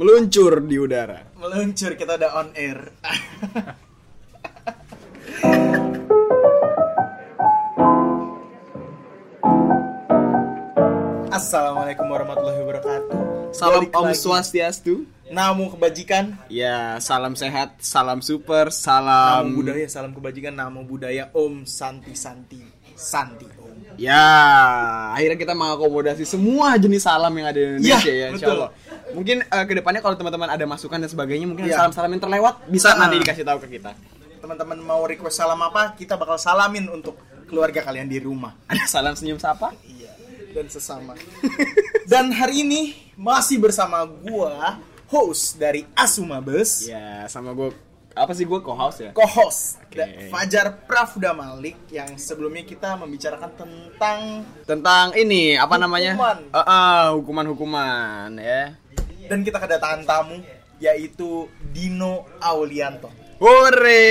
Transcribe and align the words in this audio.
Meluncur 0.00 0.64
di 0.64 0.80
udara. 0.80 1.28
Meluncur 1.36 1.92
kita 1.92 2.16
udah 2.16 2.30
on 2.40 2.48
air. 2.56 2.88
Assalamualaikum 11.30 12.08
warahmatullahi 12.08 12.58
wabarakatuh. 12.64 13.18
Salam 13.52 13.84
Balik 13.84 13.92
Om 13.92 14.06
lagi. 14.08 14.18
Swastiastu. 14.18 14.94
Namo 15.30 15.70
kebajikan, 15.70 16.34
Ya, 16.48 16.98
salam 16.98 17.38
sehat, 17.38 17.78
salam 17.78 18.18
super, 18.18 18.72
namo 18.72 18.74
salam 18.74 19.44
budaya, 19.54 19.86
salam 19.86 20.10
kebajikan, 20.10 20.56
namo 20.56 20.82
budaya 20.82 21.28
Om 21.30 21.68
Santi 21.68 22.18
Santi 22.18 22.58
Santi 22.98 23.46
Om. 23.46 23.94
Ya, 23.94 24.26
akhirnya 25.14 25.38
kita 25.38 25.54
mengakomodasi 25.54 26.24
semua 26.24 26.74
jenis 26.80 27.06
salam 27.06 27.30
yang 27.36 27.46
ada 27.46 27.58
di 27.60 27.68
Indonesia 27.78 28.10
Ya, 28.10 28.16
ya, 28.16 28.26
insya 28.32 28.46
betul. 28.48 28.56
Allah. 28.58 28.70
Mungkin 29.12 29.42
eh, 29.42 29.64
ke 29.64 29.74
depannya 29.74 29.98
kalau 29.98 30.14
teman-teman 30.14 30.48
ada 30.48 30.64
masukan 30.64 30.96
dan 30.96 31.06
sebagainya, 31.06 31.44
mungkin 31.44 31.66
Ya. 31.66 31.78
salam-salam 31.78 32.10
yang 32.10 32.22
terlewat 32.22 32.54
bisa 32.66 32.90
Ah. 32.90 33.00
nanti 33.00 33.18
dikasih 33.18 33.42
tahu 33.42 33.58
ke 33.60 33.68
kita. 33.72 33.92
Teman-teman 34.38 34.78
mau 34.78 35.02
request 35.02 35.36
salam 35.36 35.60
apa? 35.60 35.92
Kita 35.92 36.14
bakal 36.14 36.36
salamin 36.36 36.88
untuk 36.88 37.18
keluarga 37.44 37.80
kalian 37.80 38.06
di 38.06 38.18
rumah. 38.18 38.56
Ada 38.70 38.86
salam 38.86 39.12
senyum 39.12 39.36
sapa? 39.36 39.74
Iya, 39.82 40.10
dan 40.52 40.66
sesama. 40.66 41.12
dan 42.10 42.30
hari 42.30 42.62
ini 42.62 42.80
masih 43.14 43.58
bersama 43.58 44.02
gua, 44.02 44.80
host 45.06 45.56
dari 45.56 45.84
Asumabes, 45.92 46.86
Ya, 46.86 47.26
sama 47.26 47.50
gue 47.50 47.74
apa 48.10 48.30
sih 48.30 48.42
gue 48.42 48.58
co-host 48.58 48.98
ya? 49.00 49.10
co-host 49.10 49.78
da- 49.88 50.06
Fajar 50.28 50.82
Prafda 50.82 51.30
Malik 51.30 51.78
yang 51.88 52.14
sebelumnya 52.14 52.62
kita 52.62 52.94
membicarakan 52.94 53.50
tentang 53.54 54.18
Tentang 54.64 55.14
ini 55.14 55.54
apa 55.54 55.74
namanya? 55.76 56.14
Hukuman. 56.14 56.38
Eh, 56.48 56.58
eh, 56.60 57.04
hukuman-hukuman 57.12 58.30
ya. 58.36 58.74
Dan 59.30 59.46
kita 59.46 59.62
kedatangan 59.62 60.02
tamu 60.02 60.42
yaitu 60.82 61.46
Dino 61.70 62.26
Aulianto. 62.42 63.14
Hore. 63.40 64.04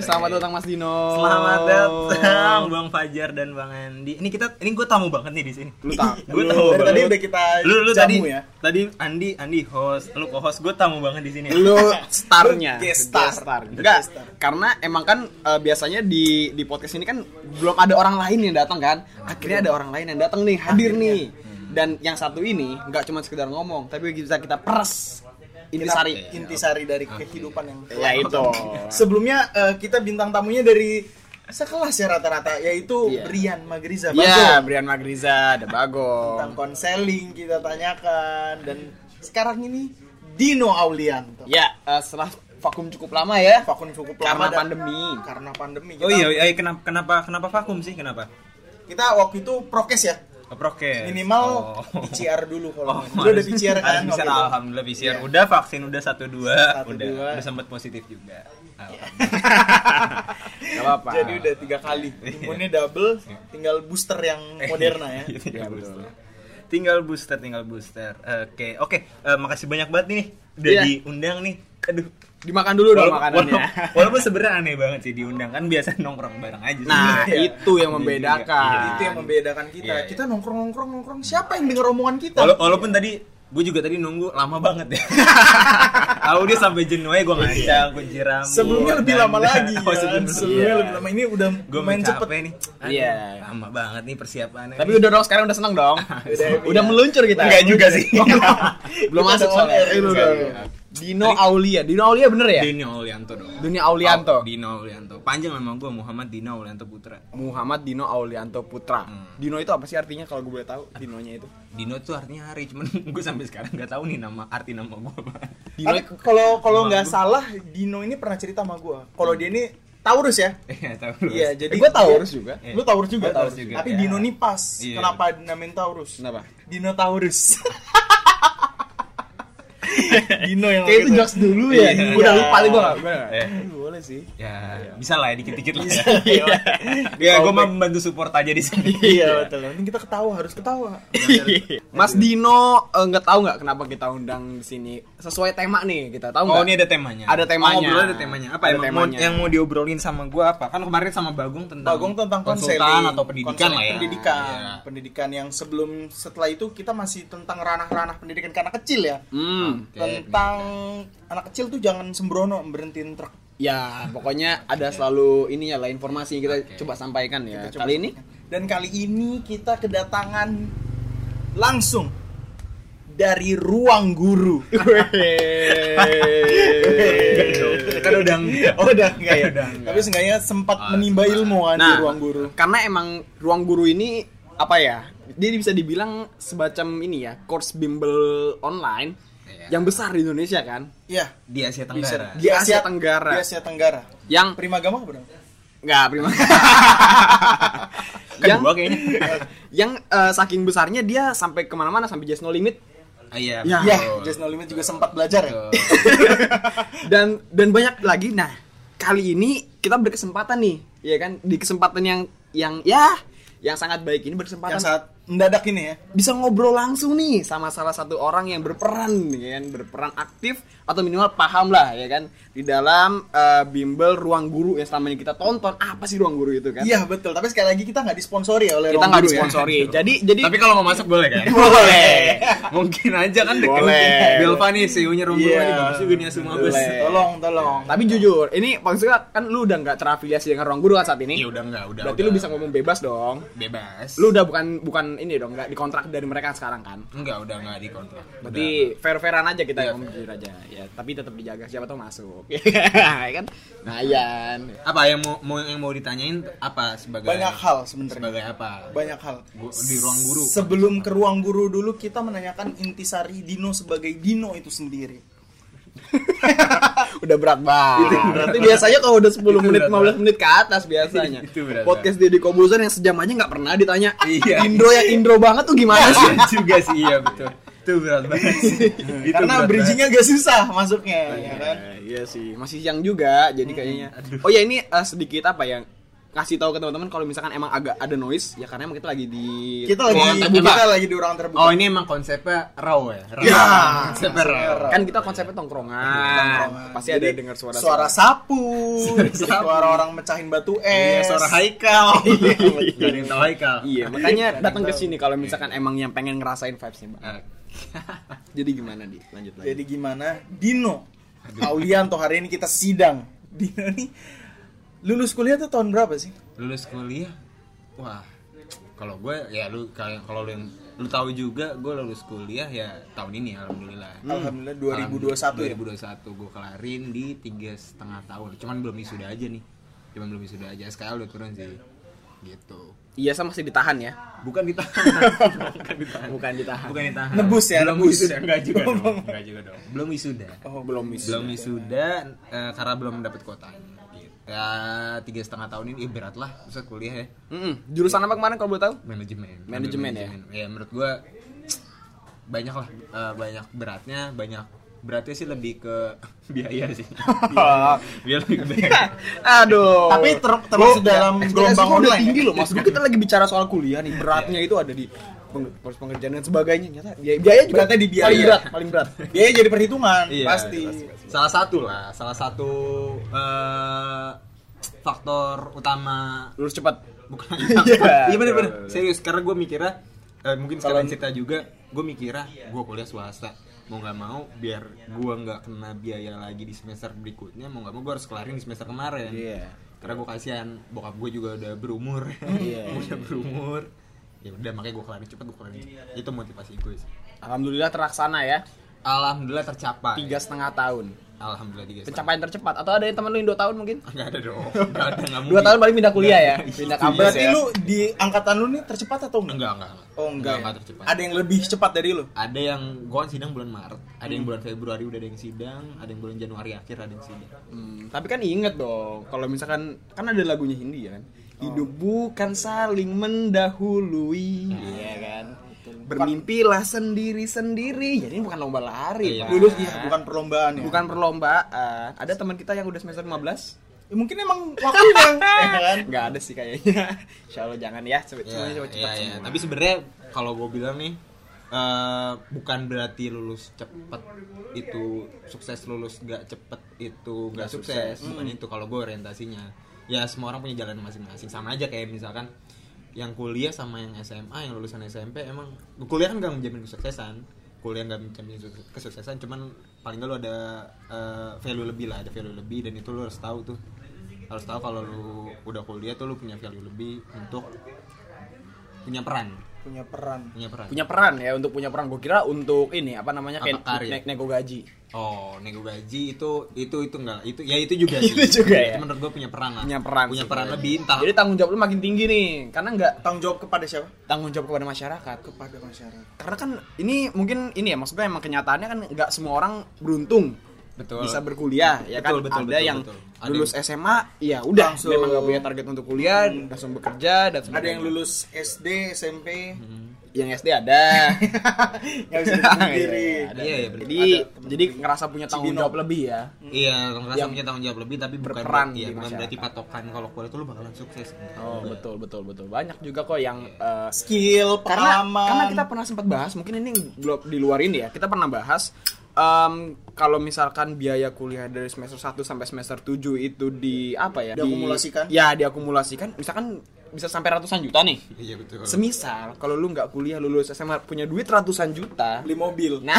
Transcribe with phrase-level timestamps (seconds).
[0.00, 1.20] Selamat datang Mas Dino.
[1.20, 4.16] Selamat datang Bang Fajar dan Bang Andi.
[4.16, 5.70] Ini kita ini gue tamu banget nih di sini.
[5.84, 6.14] Lu tahu.
[6.24, 6.86] Gue tamu banget.
[6.88, 8.40] tadi udah kita lu lu jamu tadi ya.
[8.62, 10.64] tadi Andi Andi host, lu co-host.
[10.64, 11.52] Gue tamu banget di sini.
[11.52, 11.76] Lu
[12.22, 12.80] starnya.
[12.80, 13.34] Guest star.
[13.68, 14.24] Enggak, Guest star.
[14.40, 17.20] karena emang kan eh, biasanya di di podcast ini kan
[17.60, 19.04] belum ada orang lain yang datang kan.
[19.26, 21.45] Akhirnya ada orang lain yang datang nih, hadir nih.
[21.76, 25.20] Dan yang satu ini nggak cuma sekedar ngomong, tapi bisa kita peres
[25.68, 26.14] intisari.
[26.16, 28.40] Kita- intisari dari kehidupan yang Ya itu.
[28.98, 31.04] Sebelumnya eh, kita bintang tamunya dari
[31.46, 33.22] sekelas ya rata-rata yaitu Iya.
[33.22, 34.64] Brian Magriza Iya, Bagong.
[34.64, 36.32] Brian Magriza, ada Bagong.
[36.34, 38.78] tentang konseling kita tanyakan dan
[39.20, 39.92] sekarang ini
[40.32, 41.44] Dino Aulianto.
[41.46, 43.62] Ya, eh, setelah vakum cukup lama ya.
[43.62, 45.02] Vakum cukup Karena lama dan- pandemi.
[45.22, 45.94] Karena pandemi.
[45.96, 47.92] Oh Kita- iya, iya kenapa kenapa kenapa vakum sih?
[47.92, 48.26] Kenapa?
[48.86, 50.16] Kita waktu itu prokes ya.
[50.48, 51.06] Prokes.
[51.06, 51.44] Minimal
[51.82, 51.82] Oh.
[52.04, 53.02] PCR dulu kalau.
[53.02, 54.06] Oh, Lu udah PCR kan?
[54.06, 55.14] PCR, alhamdulillah PCR.
[55.14, 55.22] Iya.
[55.22, 57.28] Udah vaksin udah satu dua, Satu, udah dua.
[57.34, 58.46] udah sempat positif juga.
[59.26, 61.10] Gak apa-apa.
[61.18, 62.08] Jadi udah tiga kali.
[62.22, 65.22] Imunnya double, tinggal booster yang Moderna ya.
[65.28, 65.94] Iya, tinggal Iya, betul.
[65.96, 66.10] booster.
[66.66, 68.12] Tinggal booster, tinggal booster.
[68.44, 68.98] Oke, oke.
[69.02, 70.24] Eh, makasih banyak banget nih
[70.56, 70.82] udah Iya.
[70.84, 71.56] diundang nih.
[71.86, 72.06] Aduh.
[72.36, 73.48] Dimakan dulu dong makanannya.
[73.48, 76.86] walaupun, walaupun sebenarnya aneh banget sih diundang kan biasa nongkrong bareng aja sih.
[76.86, 77.38] Nah, Iya.
[77.48, 78.70] itu yang membedakan.
[78.70, 79.84] Iya, Itu yang membedakan kita.
[79.84, 80.06] Iya, iya.
[80.06, 81.20] Kita nongkrong nongkrong nongkrong.
[81.20, 82.38] Siapa yang denger omongan kita?
[82.38, 85.02] Wala- walaupun tadi gue juga tadi nunggu lama banget ya.
[86.26, 88.50] Tahu dia sampai jenuh gue ngajak, kunci rambut.
[88.52, 89.74] sebelumnya lebih dan- lama lagi.
[89.78, 89.96] Oh, kan?
[89.96, 90.74] sebelumnya, sebelumnya iya.
[90.76, 91.08] lebih lama.
[91.08, 92.26] Ini udah Gue main cepet.
[92.28, 92.52] nih.
[92.84, 93.14] Iya.
[93.40, 94.76] Lama banget nih persiapannya.
[94.76, 95.96] Tapi udah dong sekarang udah seneng dong.
[95.98, 96.82] Udah, udah iya.
[96.84, 97.42] meluncur kita.
[97.42, 98.04] Enggak juga sih.
[99.10, 99.82] Belum masuk soalnya.
[100.96, 101.12] Eh.
[101.12, 101.80] Dino Aulia.
[101.84, 102.62] Dino Aulia bener ya?
[102.64, 103.52] Dino Aulianto dong.
[103.60, 104.34] Dunia Aulianto.
[104.40, 105.14] Oh, Dino Aulianto.
[105.20, 107.20] Panjang nama gue Muhammad Dino Aulianto Putra.
[107.36, 109.04] Muhammad Dino Aulianto Putra.
[109.04, 109.36] Hmm.
[109.36, 110.88] Dino itu apa sih artinya kalau gue boleh tahu?
[110.96, 111.48] Dinonya itu.
[111.76, 115.12] Dino tuh artinya hari, cuman gue sampai sekarang nggak tahu nih nama arti nama gue
[115.12, 115.32] apa.
[115.76, 119.04] Dino kalau kalau nggak salah Dino ini pernah cerita sama gua.
[119.12, 119.68] Kalau dia ini
[120.00, 120.54] Taurus ya.
[120.70, 121.14] Iya tahu.
[121.28, 122.54] Iya, jadi Eh, gua Taurus juga.
[122.62, 123.34] Lu Taurus juga.
[123.34, 123.98] Taurus juga, Tapi ya.
[123.98, 124.62] Dino ini pas.
[124.80, 125.02] Iya.
[125.02, 126.22] Kenapa dinamain Taurus?
[126.22, 126.46] Kenapa?
[126.64, 127.58] Dino Taurus.
[130.48, 131.90] Dino yang Kayak itu jokes dulu ya.
[131.92, 132.14] Iya.
[132.16, 132.84] Udah lupa nih gue
[133.86, 133.94] gak.
[133.94, 133.94] Eh.
[133.96, 134.20] boleh sih.
[134.34, 134.54] Ya,
[134.98, 135.84] bisa lah ya dikit-dikit lah.
[135.86, 136.18] Bisa, ya.
[136.26, 136.46] iya.
[137.16, 138.90] Ya, gue mau membantu support aja di sini.
[139.16, 139.62] Iya betul.
[139.62, 140.98] Ini kita ketawa harus ketawa.
[141.98, 146.34] Mas Dino eh, nggak tahu nggak kenapa kita undang di sini sesuai tema nih kita
[146.34, 146.66] tahu Oh, nggak?
[146.66, 147.24] ini ada temanya.
[147.30, 147.88] Ada temanya.
[147.88, 148.48] Oh, ada temanya.
[148.52, 149.16] Apa Ada emang temanya.
[149.16, 150.68] Mau, yang mau diobrolin sama gue apa?
[150.68, 153.92] Kan kemarin sama Bagong tentang Bagong tentang konsultan konseling atau pendidikan lah ya.
[153.96, 154.72] Pendidikan, Iya.
[154.82, 159.18] pendidikan yang sebelum setelah itu kita masih tentang ranah-ranah pendidikan ke anak kecil ya.
[159.30, 159.86] Hmm.
[159.92, 160.26] Oke.
[160.26, 160.54] Tentang
[161.26, 163.32] anak kecil tuh jangan sembrono berhentiin truk.
[163.56, 163.78] Ya,
[164.10, 166.76] pokoknya ada selalu ini ya lah informasi yang kita Oke.
[166.76, 167.64] coba sampaikan ya.
[167.64, 168.08] Kita coba Kali ini
[168.46, 170.48] Dan kali ini kita kedatangan
[171.54, 172.12] langsung
[173.08, 174.60] dari ruang guru.
[177.98, 178.36] Kan udah.
[178.78, 179.46] Oh udah enggak ya.
[179.50, 179.88] Udah enggak.
[179.88, 182.44] Tapi seenggaknya sempat Ah, menimba ilmu kan di Nah, ruang guru.
[182.52, 183.06] karena emang
[183.40, 184.22] ruang guru ini
[184.54, 184.98] apa ya?
[185.26, 188.14] Dia bisa dibilang semacam ini ya, course bimbel
[188.60, 189.18] online
[189.66, 189.74] Iya.
[189.74, 190.82] yang besar di Indonesia kan.
[191.06, 191.26] Iya.
[191.42, 191.84] Di Asia.
[191.84, 192.26] Tenggara.
[192.38, 193.30] Di Asia Tenggara.
[193.34, 194.00] Di Asia Tenggara.
[194.30, 195.26] Yang Primagama apa dong?
[195.76, 196.28] enggak prima.
[198.42, 198.98] yang Kedua kayaknya.
[199.70, 202.78] yang eh, saking besarnya dia sampai ke mana-mana sampai just no limit
[203.26, 203.66] Ah, Iya.
[203.66, 203.82] Ya.
[203.82, 204.22] Ya, betul.
[204.22, 205.66] Just No Limit juga sempat belajar ya.
[207.12, 208.30] Dan dan banyak lagi.
[208.30, 208.48] Nah,
[208.96, 211.42] kali ini kita berkesempatan nih, ya kan?
[211.42, 212.20] Di kesempatan yang
[212.54, 213.18] yang ya
[213.58, 215.94] yang sangat baik ini berkesempatan Yang saat mendadak ini ya.
[216.08, 221.02] bisa ngobrol langsung nih sama salah satu orang yang berperan ya kan berperan aktif atau
[221.02, 225.34] minimal paham lah ya kan di dalam eh, bimbel ruang guru yang selama ini kita
[225.34, 228.66] tonton apa sih ruang guru itu kan Iya betul, tapi sekali lagi kita nggak disponsori
[228.66, 229.34] ya oleh kita Ruang nggak Guru ya.
[229.34, 231.44] disponsori jadi jadi Tapi kalau mau masuk boleh kan?
[231.52, 232.14] boleh
[232.76, 234.38] Mungkin aja kan deket Boleh.
[234.38, 235.62] Belva nih CEO-nya Rombongan Iya.
[235.64, 236.70] ini bagus juga nih Asuma Bus.
[236.70, 236.88] Boleh.
[237.02, 237.80] Tolong, tolong.
[237.84, 241.34] tapi jujur ini maksudnya kan lu udah nggak terafiliasi dengan ruang guru kan saat ini
[241.36, 242.02] Iya udah enggak, udah.
[242.06, 242.30] berarti udah.
[242.30, 244.08] lu bisa ngomong bebas dong bebas.
[244.16, 247.78] lu udah bukan bukan ini dong nggak dikontrak dari mereka sekarang kan enggak, udah enggak
[247.82, 248.24] di kontrak.
[248.40, 248.66] Berarti
[248.96, 252.42] fair-fairan aja kita ngomong jujur aja ya, tapi tetap dijaga siapa tahu masuk.
[253.28, 253.44] ya kan?
[253.84, 254.60] Nah, Yan.
[254.82, 258.18] Apa yang mau, mau yang mau ditanyain apa sebagai Banyak hal sebenarnya.
[258.18, 258.70] sebagai apa?
[258.94, 259.36] Banyak hal.
[259.72, 260.42] Di ruang guru.
[260.46, 265.35] Sebelum ke ruang guru dulu kita menanyakan intisari Dino sebagai Dino itu sendiri.
[267.24, 268.20] udah berat banget.
[268.32, 271.40] Berarti biasanya kalau udah 10 Itu menit, berat 15 menit ke atas biasanya.
[271.42, 274.10] Itu berat Podcast Deddy Kobuzer yang sejam aja nggak pernah ditanya.
[274.24, 274.66] Iya.
[274.66, 276.28] Indro yang Indro banget tuh gimana sih?
[276.30, 277.48] Iya juga sih, iya betul.
[277.86, 278.76] Itu berat banget sih.
[279.30, 281.76] Itu Karena bridgingnya gak susah masuknya, ya kan?
[281.76, 284.08] Eh, iya sih, masih siang juga jadi kayaknya.
[284.42, 285.82] Oh ya ini eh, sedikit apa ya?
[286.36, 289.24] Kasih tahu ke teman-teman kalau misalkan emang agak ada noise ya karena emang kita lagi
[289.24, 289.48] di
[289.88, 290.68] Kita lagi ruangan terbuka.
[290.68, 291.60] kita lagi di ruang terbuka.
[291.64, 293.24] Oh, ini emang konsepnya raw ya?
[293.32, 293.40] Raw.
[293.48, 293.64] Ya.
[294.12, 294.92] Konsepnya raw.
[294.92, 295.96] kan kita konsepnya tongkrongan.
[296.36, 296.92] Tongkrongan.
[296.92, 298.68] Pasti Jadi, ada dengar suara suara sapu,
[299.32, 302.20] suara orang mecahin batu Iya, es, suara Haikal.
[303.00, 303.76] Gak ada yang tahu Haikal.
[303.88, 307.16] Iya, makanya datang ke sini kalau misalkan emang yang pengen ngerasain vibes-nya,
[308.60, 309.24] Jadi gimana, Di?
[309.32, 309.66] Lanjut lagi.
[309.72, 310.36] Jadi gimana?
[310.52, 311.08] Dino,
[311.64, 313.24] Aulianto hari ini kita sidang.
[313.56, 314.08] Dino nih
[315.06, 316.34] lulus kuliah tuh tahun berapa sih?
[316.58, 317.30] lulus kuliah?
[317.94, 318.26] Wah
[318.96, 320.64] kalau gue ya lu kalau lu yang
[320.96, 324.24] lu tahu juga gue lulus kuliah ya tahun ini alhamdulillah.
[324.24, 325.76] Alhamdulillah 2021 ya.
[325.76, 328.48] 2021 gue kelarin di tiga setengah tahun.
[328.56, 329.62] Cuman belum wisuda aja nih.
[330.16, 331.76] Cuman belum wisuda aja SKL udah turun sih.
[332.44, 332.80] Gitu.
[333.16, 334.12] Iya, sama masih ditahan ya.
[334.44, 334.92] bukan ditahan.
[335.72, 336.28] Bukan ditahan.
[336.28, 336.88] Bukan ditahan.
[336.92, 337.32] bukan ditahan.
[337.32, 338.08] Nebus ya, belum nebus.
[338.12, 339.16] wisuda enggak juga dong.
[339.24, 339.80] Enggak juga dong.
[339.92, 340.48] Belum wisuda.
[340.68, 341.26] Oh, Belum bisa.
[341.32, 342.06] belum wisuda
[342.52, 343.68] eh, karena belum dapat kuota
[344.46, 344.66] ya
[345.20, 347.82] tiga setengah tahun ini ih, berat lah bisa kuliah ya Mm-mm.
[347.90, 348.94] Jurusan apa kemarin kalau boleh tahu?
[349.02, 350.28] manajemen Manajemen ya?
[350.54, 351.18] ya menurut gua
[352.46, 354.62] banyak lah eh, banyak beratnya banyak
[355.02, 355.96] beratnya sih lebih ke
[356.54, 357.06] biaya sih
[358.26, 358.90] biar lebih ke biaya
[359.62, 360.10] Aduh.
[360.10, 362.20] Tapi ter- termasuk dalam gelombang udah online.
[362.22, 362.54] tinggi loh.
[362.54, 364.14] Maksud gua kita lagi bicara soal kuliah nih.
[364.14, 365.06] Beratnya itu ada di
[365.76, 366.88] proses pengerjaan dan sebagainya.
[366.90, 368.26] Nyata biaya, biaya juga Beratnya di biaya.
[368.26, 369.08] paling berat, paling berat.
[369.34, 370.82] Biaya jadi perhitungan, Iya, pasti.
[371.26, 372.70] salah satu lah salah satu
[373.26, 374.30] eh,
[375.02, 377.02] faktor utama Lulus cepat.
[377.26, 378.30] bukan Iya.
[378.30, 379.98] iya bener bener serius karena gue mikirnya
[380.40, 383.50] eh, mungkin sekalian cerita juga gue mikirnya gue kuliah swasta
[383.86, 388.00] mau nggak mau biar gue nggak kena biaya lagi di semester berikutnya mau nggak mau
[388.00, 389.66] gue harus kelarin di semester kemarin Iya.
[389.98, 392.94] karena gue kasihan bokap gue juga udah berumur Iya.
[393.00, 393.82] udah berumur
[394.46, 395.82] ya udah makanya gue kelarin cepet gue kelarin
[396.14, 398.58] itu motivasi gue sih Alhamdulillah terlaksana ya.
[399.02, 401.06] alhamdulillah tercapai Tiga setengah tahun.
[401.36, 402.00] alhamdulillah tiga.
[402.02, 402.74] Pencapaian tercepat.
[402.76, 404.00] Atau ada yang teman lu yang dua tahun mungkin?
[404.00, 406.54] nggak ada dong nggak ada nggak Dua tahun paling pindah kuliah ya.
[406.64, 407.52] Pindah kampus Berarti ya.
[407.52, 409.54] lu di angkatan lu nih tercepat atau enggak?
[409.54, 410.06] enggak enggak enggak.
[410.16, 410.54] Oh enggak.
[410.56, 412.24] enggak tercepat Ada yang lebih cepat dari lu?
[412.32, 415.82] ada yang gua kan sidang bulan Maret, ada yang bulan Februari udah ada yang sidang,
[416.00, 417.50] ada yang bulan Januari akhir ada yang sidang.
[417.68, 421.22] Hmm, tapi kan inget dong, kalau misalkan kan ada lagunya Hindi ya kan.
[421.56, 425.46] Hidup bukan saling mendahului, iya kan.
[426.06, 428.22] Bermimpilah sendiri-sendiri.
[428.22, 429.50] Jadi ini bukan lomba lari, Iya.
[429.50, 430.82] Lulus iya, bukan perlombaan ya.
[430.86, 432.14] Bukan perlombaan.
[432.14, 435.34] Ada teman kita yang udah semester 15 Ya, mungkin emang waktunya,
[435.66, 435.98] ya kan?
[436.06, 437.18] Nggak ada sih kayaknya.
[437.50, 438.22] Insya Allah jangan ya.
[438.22, 439.18] Coba coba coba iya, cepat iya.
[439.18, 439.44] semua.
[439.50, 439.94] Tapi sebenarnya
[440.30, 441.12] kalau gua bilang nih
[441.74, 444.22] eh, bukan berarti lulus cepet
[444.78, 449.64] itu sukses lulus gak cepet itu gak sukses, bukan itu kalau gue orientasinya
[450.06, 451.50] ya semua orang punya jalan masing-masing.
[451.50, 452.50] Sama aja kayak misalkan
[453.16, 455.72] yang kuliah sama yang SMA yang lulusan SMP emang
[456.06, 457.42] kuliah kan gak menjamin kesuksesan.
[457.82, 459.70] Kuliah gak menjamin sukses- kesuksesan cuman
[460.00, 460.56] paling gak lu ada
[461.10, 463.78] eh, value lebih lah ada value lebih dan itu lu harus tahu tuh.
[464.46, 467.66] Harus tahu kalau lu udah kuliah tuh lu punya value lebih untuk
[469.02, 469.54] punya peran
[469.86, 470.50] Punya peran.
[470.50, 472.06] punya peran punya peran ya untuk punya peran.
[472.06, 474.82] Gue kira untuk ini apa namanya kayak ne- nego gaji.
[475.08, 478.92] oh nego gaji itu itu itu enggak itu ya itu juga sih Itu juga ya?
[478.92, 480.26] Itu menurut gue punya peran lah Punya peran.
[480.26, 483.58] punya peran lebih entah Jadi tanggung jawab lu makin tinggi nih, karena nggak Tanggung jawab
[483.58, 484.10] kepada siapa?
[484.26, 485.36] tanggung jawab kepada masyarakat.
[485.40, 486.24] Kepada masyarakat.
[486.36, 490.58] Karena kan ini mungkin ini ya maksudnya emang kenyataannya kan nggak semua orang beruntung
[490.96, 491.20] Betul.
[491.22, 493.16] bisa berkuliah ya Betul, kan betul, ada betul, yang betul.
[493.36, 495.12] Ada lulus SMA ya udah Langsung.
[495.12, 497.90] memang nggak punya target untuk kuliah langsung bekerja dan Ada sebagainya.
[497.90, 499.76] yang lulus SD, SMP,
[500.32, 501.04] yang SD ada
[502.28, 502.86] Nggak bisa ada.
[502.86, 504.00] Iya, iya, bener.
[504.02, 504.20] jadi
[504.66, 505.80] jadi ngerasa punya tanggung Cibino.
[505.82, 509.06] jawab lebih ya Iya, kalau ngerasa Yang punya tanggung jawab lebih tapi bukan berperan iya,
[509.06, 511.28] di bukan berarti patokan kalau kuliah itu lu bakalan sukses.
[511.56, 515.44] oh betul betul betul banyak juga kok yang eh, Skill, karena pengalaman.
[515.46, 518.92] karena kita pernah sempat bahas mungkin ini belum di luar ini ya kita pernah bahas
[519.36, 519.74] em,
[520.12, 524.64] kalau misalkan biaya kuliah dari semester 1 sampai semester 7 itu di apa ya di-
[524.64, 525.24] Diakumulasikan?
[525.28, 526.80] ya diakumulasikan misalkan
[527.16, 528.84] bisa sampai ratusan juta nih Iya betul.
[528.84, 533.00] semisal kalau lu nggak kuliah lulus SMA punya duit ratusan juta beli mobil.
[533.00, 533.18] nah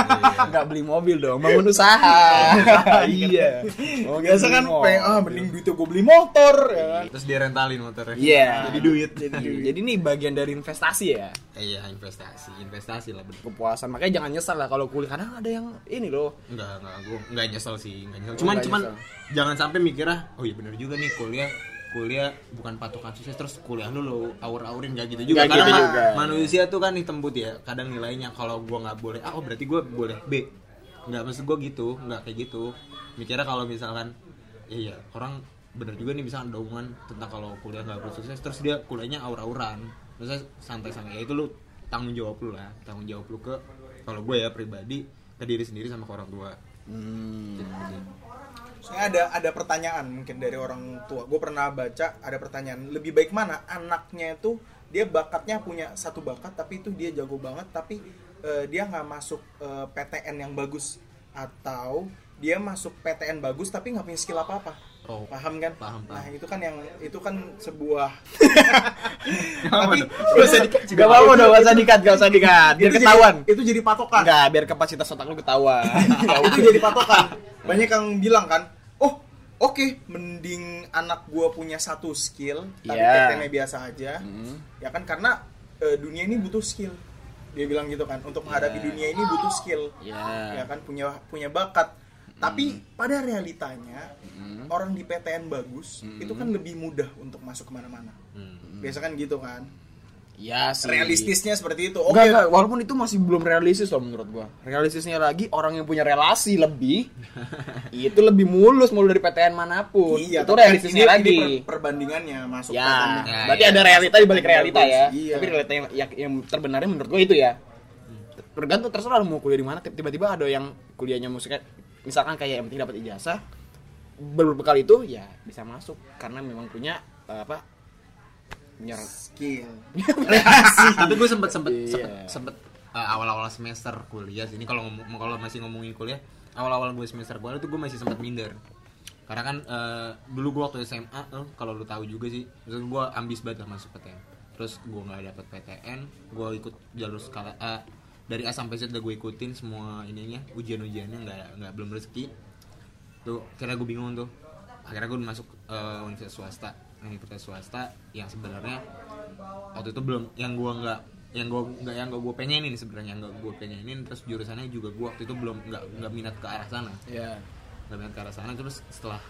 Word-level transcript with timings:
nggak 0.50 0.64
beli 0.64 0.80
mobil 0.80 1.16
dong 1.18 1.38
bangun 1.38 1.68
usaha 1.68 2.56
iya 3.06 3.60
Mau 4.04 4.18
Biasa 4.18 4.46
kan 4.48 4.64
pengen 4.80 5.00
ah 5.02 5.20
mending 5.20 5.46
duitnya 5.50 5.72
gue 5.74 5.86
beli 5.86 6.02
motor 6.02 6.54
ya 6.70 6.84
kan. 6.88 7.04
Terus 7.12 7.24
dia 7.24 7.38
rentalin 7.38 7.80
motornya. 7.82 8.16
Iya. 8.16 8.48
Jadi 8.70 8.78
duit. 8.80 9.10
Jadi, 9.14 9.44
jadi 9.64 9.78
ini 9.78 9.92
bagian 9.96 10.32
dari 10.32 10.52
investasi 10.52 11.06
ya. 11.10 11.28
Eh, 11.52 11.62
Iya, 11.64 11.86
investasi, 11.88 12.50
investasi 12.60 13.10
lah 13.10 13.22
bener. 13.22 13.40
Kepuasan. 13.42 13.88
Makanya 13.88 14.20
jangan 14.20 14.30
nyesal 14.30 14.56
lah 14.56 14.68
kalau 14.68 14.86
kuliah 14.86 15.10
kadang 15.10 15.30
ada 15.34 15.48
yang 15.48 15.66
ini 15.86 16.08
loh. 16.08 16.38
Enggak, 16.46 16.78
enggak, 16.78 16.94
gue 17.02 17.18
enggak 17.30 17.46
nyesel 17.50 17.74
sih, 17.76 17.96
enggak 18.04 18.18
nyesel. 18.20 18.34
Oh, 18.34 18.40
Cuman 18.40 18.56
cuman 18.60 18.80
nyesel. 18.82 18.94
jangan 19.32 19.54
sampai 19.56 19.78
mikirnya, 19.80 20.16
oh 20.34 20.44
iya 20.44 20.54
bener 20.54 20.72
juga 20.74 20.94
nih 20.94 21.10
kuliah 21.14 21.50
kuliah 21.94 22.34
bukan 22.58 22.74
patokan 22.74 23.14
sukses 23.14 23.38
terus 23.38 23.62
kuliah 23.62 23.86
dulu 23.86 24.34
aur-aurin 24.42 24.98
gak 24.98 25.14
gitu 25.14 25.30
juga. 25.30 25.46
Nggak 25.46 25.54
karena 25.54 25.62
gitu 25.62 25.70
ma- 25.70 25.82
juga. 25.86 26.04
manusia 26.18 26.62
tuh 26.66 26.80
kan 26.82 26.92
hitam 26.98 27.22
putih 27.22 27.42
ya 27.46 27.52
kadang 27.62 27.94
nilainya. 27.94 28.34
Kalau 28.34 28.58
gua 28.66 28.90
nggak 28.90 28.98
boleh 28.98 29.20
A 29.22 29.30
oh 29.38 29.42
berarti 29.46 29.64
gua 29.64 29.86
boleh 29.86 30.18
B. 30.26 30.50
Nggak 31.06 31.22
maksud 31.22 31.46
gua 31.46 31.56
gitu 31.62 31.94
nggak 32.02 32.20
kayak 32.26 32.36
gitu. 32.50 32.74
Mikirnya 33.14 33.46
kalau 33.46 33.62
misalkan 33.62 34.10
ya 34.66 34.90
iya 34.90 34.96
orang 35.14 35.38
bener 35.78 35.94
juga 35.94 36.18
nih 36.18 36.26
misalkan 36.26 36.50
ada 36.50 36.58
omongan 36.58 36.86
tentang 37.06 37.30
kalau 37.30 37.50
kuliah 37.62 37.86
nggak 37.86 38.10
sukses 38.10 38.38
terus 38.42 38.58
dia 38.58 38.82
kuliahnya 38.82 39.22
aur-auran. 39.22 39.86
Terus 40.18 40.42
santai-santai 40.58 41.18
ya 41.18 41.22
itu 41.22 41.30
lu 41.30 41.46
tanggung 41.86 42.10
jawab 42.10 42.42
lu 42.42 42.50
lah. 42.58 42.74
Tanggung 42.82 43.06
jawab 43.06 43.30
lu 43.30 43.38
ke 43.38 43.54
kalau 44.02 44.20
gue 44.26 44.36
ya 44.42 44.50
pribadi 44.50 45.06
ke 45.38 45.44
diri 45.46 45.62
sendiri 45.62 45.86
sama 45.86 46.04
ke 46.04 46.12
orang 46.12 46.26
tua. 46.26 46.50
Hmm. 46.90 47.56
Gitu. 47.56 47.70
sih. 47.70 48.02
Saya 48.84 49.08
ada 49.08 49.22
ada 49.32 49.50
pertanyaan 49.56 50.04
mungkin 50.12 50.36
dari 50.36 50.60
orang 50.60 51.08
tua. 51.08 51.24
Gue 51.24 51.40
pernah 51.40 51.72
baca 51.72 52.20
ada 52.20 52.36
pertanyaan 52.36 52.92
lebih 52.92 53.16
baik 53.16 53.32
mana 53.32 53.64
anaknya 53.64 54.36
itu 54.36 54.60
dia 54.92 55.08
bakatnya 55.08 55.58
punya 55.64 55.96
satu 55.96 56.20
bakat 56.20 56.52
tapi 56.52 56.84
itu 56.84 56.92
dia 56.92 57.08
jago 57.10 57.40
banget 57.40 57.64
tapi 57.72 58.04
eh, 58.44 58.68
dia 58.68 58.84
nggak 58.84 59.06
masuk 59.08 59.40
eh, 59.64 59.86
PTN 59.88 60.36
yang 60.44 60.52
bagus 60.52 61.00
atau 61.32 62.06
dia 62.38 62.60
masuk 62.60 62.92
PTN 63.00 63.40
bagus 63.40 63.72
tapi 63.72 63.96
nggak 63.96 64.04
punya 64.04 64.20
skill 64.20 64.44
apa 64.44 64.60
apa. 64.60 64.72
Oh. 65.04 65.28
Paham 65.28 65.60
kan? 65.60 65.72
Paham, 65.76 66.00
paham. 66.02 66.16
Nah 66.16 66.24
itu 66.28 66.46
kan 66.46 66.56
yang 66.58 66.72
itu 66.98 67.18
kan 67.18 67.34
sebuah. 67.58 68.08
Tapi 69.68 70.00
tuh? 70.00 70.08
Gak 70.08 70.44
usah 70.44 70.58
di- 70.60 70.70
Gak 70.96 71.06
apa-apa 71.06 71.32
dong, 71.34 71.48
gak 71.50 71.62
usah 71.62 71.74
dikat, 71.74 71.98
gak 72.00 72.16
usah 72.16 72.30
dikat. 72.30 72.74
Biar 72.74 72.88
itu 72.88 72.94
jadi- 72.94 73.04
ketahuan. 73.04 73.34
itu 73.44 73.60
jadi 73.62 73.80
patokan. 73.80 74.22
Enggak, 74.24 74.46
biar 74.48 74.64
kapasitas 74.66 75.06
otak 75.06 75.26
lu 75.26 75.36
ketahuan. 75.36 75.84
Nah, 76.24 76.40
itu 76.42 76.60
jadi 76.62 76.80
patokan. 76.80 77.24
Banyak 77.62 77.88
yang 77.90 78.04
bilang 78.18 78.46
kan, 78.46 78.62
oh 78.98 79.20
oke, 79.58 79.86
mending 80.06 80.62
anak 80.90 81.24
gua 81.26 81.48
punya 81.50 81.76
satu 81.76 82.12
skill, 82.12 82.68
tapi 82.80 82.96
Iya. 82.96 83.28
PTN-nya 83.30 83.50
biasa 83.50 83.76
aja. 83.84 84.12
Hmm. 84.20 84.56
Ya 84.78 84.88
kan 84.88 85.04
karena 85.04 85.44
eh, 85.78 85.96
dunia 85.96 86.24
ini 86.24 86.36
butuh 86.38 86.60
skill. 86.60 86.92
Dia 87.52 87.66
bilang 87.66 87.86
gitu 87.86 88.02
kan, 88.02 88.18
untuk 88.20 88.40
menghadapi 88.42 88.78
Iya. 88.78 88.84
dunia 88.84 89.06
ini 89.10 89.22
butuh 89.22 89.52
skill. 89.52 89.82
Ya. 90.00 90.16
Ya 90.54 90.64
kan 90.64 90.80
punya 90.80 91.12
punya 91.28 91.48
bakat. 91.48 91.92
Tapi 92.36 92.64
pada 92.92 93.20
realitanya 93.20 94.12
Hmm. 94.34 94.66
orang 94.66 94.92
di 94.92 95.00
PTN 95.00 95.46
bagus 95.46 96.02
itu 96.18 96.32
kan 96.32 96.48
lebih 96.48 96.74
mudah 96.74 97.06
untuk 97.16 97.40
masuk 97.40 97.68
ke 97.68 97.72
mana-mana. 97.72 98.12
Hmm. 98.32 98.80
Biasa 98.80 98.98
kan 98.98 99.14
gitu 99.14 99.38
kan. 99.38 99.64
Ya 100.34 100.74
sih. 100.74 100.90
Realistisnya 100.90 101.54
seperti 101.54 101.88
itu. 101.88 102.02
Oke. 102.02 102.10
Enggak, 102.10 102.26
enggak, 102.26 102.46
walaupun 102.50 102.78
itu 102.80 102.90
masih 102.92 103.22
belum 103.22 103.40
realistis 103.40 103.86
loh 103.86 104.02
menurut 104.02 104.26
gua. 104.26 104.46
Realistisnya 104.60 105.14
lagi 105.16 105.46
orang 105.48 105.78
yang 105.78 105.86
punya 105.86 106.02
relasi 106.02 106.58
lebih 106.58 107.06
itu 107.94 108.18
lebih 108.18 108.42
mulus 108.42 108.90
mau 108.90 109.06
dari 109.06 109.22
PTN 109.22 109.54
mana 109.54 109.86
pun. 109.86 110.18
Iya, 110.18 110.42
itu 110.42 110.52
realistisnya 110.52 111.06
ini- 111.06 111.12
lagi. 111.12 111.30
ini 111.30 111.54
per- 111.62 111.78
perbandingannya 111.78 112.38
masuk 112.44 112.74
ya, 112.74 112.82
PTN. 112.82 113.14
Ya, 113.24 113.40
berarti 113.46 113.62
ya. 113.62 113.70
ada 113.70 113.80
realita 113.86 114.16
di 114.18 114.26
balik 114.26 114.44
realita 114.44 114.80
ya. 114.82 115.04
Iya. 115.08 115.34
Tapi 115.38 115.46
realita 115.46 115.72
yang, 115.72 115.86
yang, 115.94 116.10
yang 116.18 116.32
terbenarnya 116.42 116.88
menurut 116.90 117.08
gua 117.08 117.20
itu 117.22 117.34
ya. 117.38 117.52
Tergantung 118.50 118.90
terserah 118.90 119.18
lu 119.18 119.26
mau 119.28 119.38
kuliah 119.38 119.58
di 119.58 119.66
mana. 119.66 119.78
Tiba-tiba 119.78 120.34
ada 120.34 120.46
yang 120.46 120.74
kuliahnya 120.94 121.26
musiknya 121.26 121.62
misalkan 122.04 122.36
kayak 122.36 122.60
yang 122.60 122.64
penting 122.68 122.80
dapat 122.80 122.96
ijazah 123.00 123.38
berbekal 124.14 124.76
itu 124.78 125.02
ya 125.04 125.26
bisa 125.42 125.66
masuk 125.66 125.98
karena 126.16 126.38
memang 126.38 126.70
punya 126.70 127.02
eh, 127.26 127.42
apa 127.42 127.58
punya 128.74 128.98
skill. 128.98 129.70
tapi 131.00 131.12
gue 131.14 131.28
sempet 131.30 131.50
sempet 131.50 131.72
Iya. 131.72 131.90
sempet, 131.94 132.10
sempet, 132.26 132.54
uh, 132.90 133.06
awal-awal 133.14 133.46
semester 133.46 133.94
kuliah 134.10 134.46
sih 134.46 134.58
ini 134.58 134.66
kalau 134.66 134.86
ngomong 134.86 135.18
kalau 135.18 135.38
masih 135.38 135.62
ngomongin 135.62 135.94
kuliah 135.94 136.18
awal-awal 136.54 136.90
gue 136.94 137.06
semester 137.06 137.38
kuliah 137.38 137.58
tuh 137.58 137.70
gue 137.70 137.80
masih 137.80 137.98
sempet 137.98 138.18
minder 138.18 138.54
karena 139.24 139.42
kan 139.42 139.56
uh, 139.64 140.10
dulu 140.28 140.60
gue 140.60 140.62
waktu 140.68 140.78
SMA 140.84 141.20
eh, 141.32 141.46
kalau 141.56 141.72
lu 141.72 141.86
tahu 141.86 142.04
juga 142.04 142.28
sih 142.28 142.44
maksud 142.66 142.82
gue 142.84 143.02
ambis 143.16 143.40
banget 143.40 143.64
lah 143.64 143.68
masuk 143.72 143.88
PTN 143.96 144.18
terus 144.54 144.72
gue 144.84 145.02
nggak 145.02 145.22
dapet 145.32 145.44
PTN 145.50 146.00
gue 146.30 146.48
ikut 146.60 146.74
jalur 146.94 147.18
skala 147.18 147.56
A 147.58 147.82
dari 148.24 148.48
A 148.48 148.52
sampai 148.56 148.80
Z 148.80 148.88
udah 148.88 149.02
gue 149.04 149.14
ikutin 149.20 149.52
semua 149.52 150.08
ininya 150.08 150.40
ujian-ujiannya 150.56 151.18
nggak 151.28 151.38
nggak 151.60 151.72
belum 151.76 151.92
rezeki. 151.92 152.32
Tuh 153.24 153.44
kira 153.60 153.76
gue 153.76 153.84
bingung 153.84 154.16
tuh. 154.16 154.28
Akhirnya 154.84 155.08
gue 155.08 155.20
masuk 155.20 155.46
eh, 155.68 156.00
universitas 156.08 156.34
swasta. 156.36 156.70
Universitas 157.04 157.42
swasta 157.44 157.82
yang 158.16 158.28
sebenarnya 158.32 158.80
waktu 159.76 159.92
itu 159.92 160.00
belum 160.00 160.32
yang 160.40 160.56
gue 160.56 160.72
nggak 160.72 161.00
yang 161.34 161.50
gue 161.50 161.62
nggak 161.82 161.96
yang 161.98 162.08
gue 162.08 162.34
pengenin 162.38 162.74
sebenarnya 162.78 163.10
yang 163.12 163.20
nggak 163.20 163.34
gue 163.44 163.52
pengenin. 163.60 163.98
Terus 164.08 164.20
jurusannya 164.24 164.72
juga 164.72 164.88
gue 164.92 165.04
waktu 165.04 165.28
itu 165.28 165.34
belum 165.36 165.68
nggak 165.68 165.82
nggak 166.00 166.12
minat 166.12 166.34
ke 166.40 166.46
arah 166.48 166.68
sana. 166.72 166.92
Ya 167.04 167.36
nggak 167.92 167.98
minat 168.00 168.12
ke 168.16 168.20
arah 168.24 168.34
sana. 168.34 168.56
Terus 168.56 168.80
setelah 168.88 169.20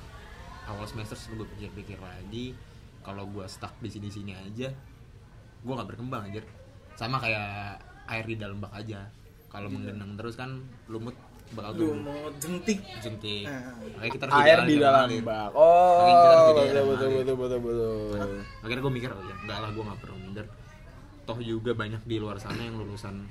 awal 0.71 0.87
semester 0.87 1.19
gue 1.35 1.47
pikir-pikir 1.59 1.99
lagi 1.99 2.55
kalau 3.05 3.29
gue 3.29 3.45
stuck 3.51 3.75
di 3.85 3.93
sini 3.93 4.09
sini 4.09 4.33
aja 4.33 4.73
gue 5.65 5.73
nggak 5.73 5.89
berkembang 5.93 6.29
aja 6.29 6.41
sama 6.97 7.21
kayak 7.21 7.81
air 8.09 8.25
di 8.25 8.37
dalam 8.37 8.59
bak 8.61 8.73
aja. 8.75 9.09
Kalau 9.49 9.71
menggenang 9.71 10.19
terus 10.19 10.35
kan 10.35 10.61
lumut 10.91 11.15
bakal 11.55 11.71
Lu 11.77 11.79
tuh 11.79 11.95
mau 12.03 12.21
jentik. 12.43 12.83
jentik. 12.99 13.47
Nah. 13.47 13.71
makanya 13.95 14.13
kita 14.17 14.23
harus 14.27 14.35
air 14.43 14.59
di 14.67 14.75
air 14.75 14.83
dalam 14.83 15.07
mengalir. 15.07 15.23
bak. 15.23 15.49
Makanya 15.55 16.11
kita 16.11 16.27
harus 16.27 16.43
oh 16.43 16.51
betul 16.51 16.65
air 16.65 16.75
betul 16.75 17.09
betul 17.15 17.37
betul 17.37 17.61
betul 17.63 18.31
akhirnya 18.65 18.83
gue 18.83 18.93
mikir 18.97 19.11
oh 19.15 19.23
ya 19.23 19.37
enggak 19.45 19.59
lah 19.63 19.71
gue 19.71 19.85
nggak 19.85 20.01
perlu 20.03 20.17
minder. 20.19 20.47
Toh 21.25 21.39
juga 21.41 21.73
banyak 21.73 22.03
di 22.05 22.17
luar 22.21 22.37
sana 22.37 22.61
yang 22.61 22.77
lulusan 22.77 23.25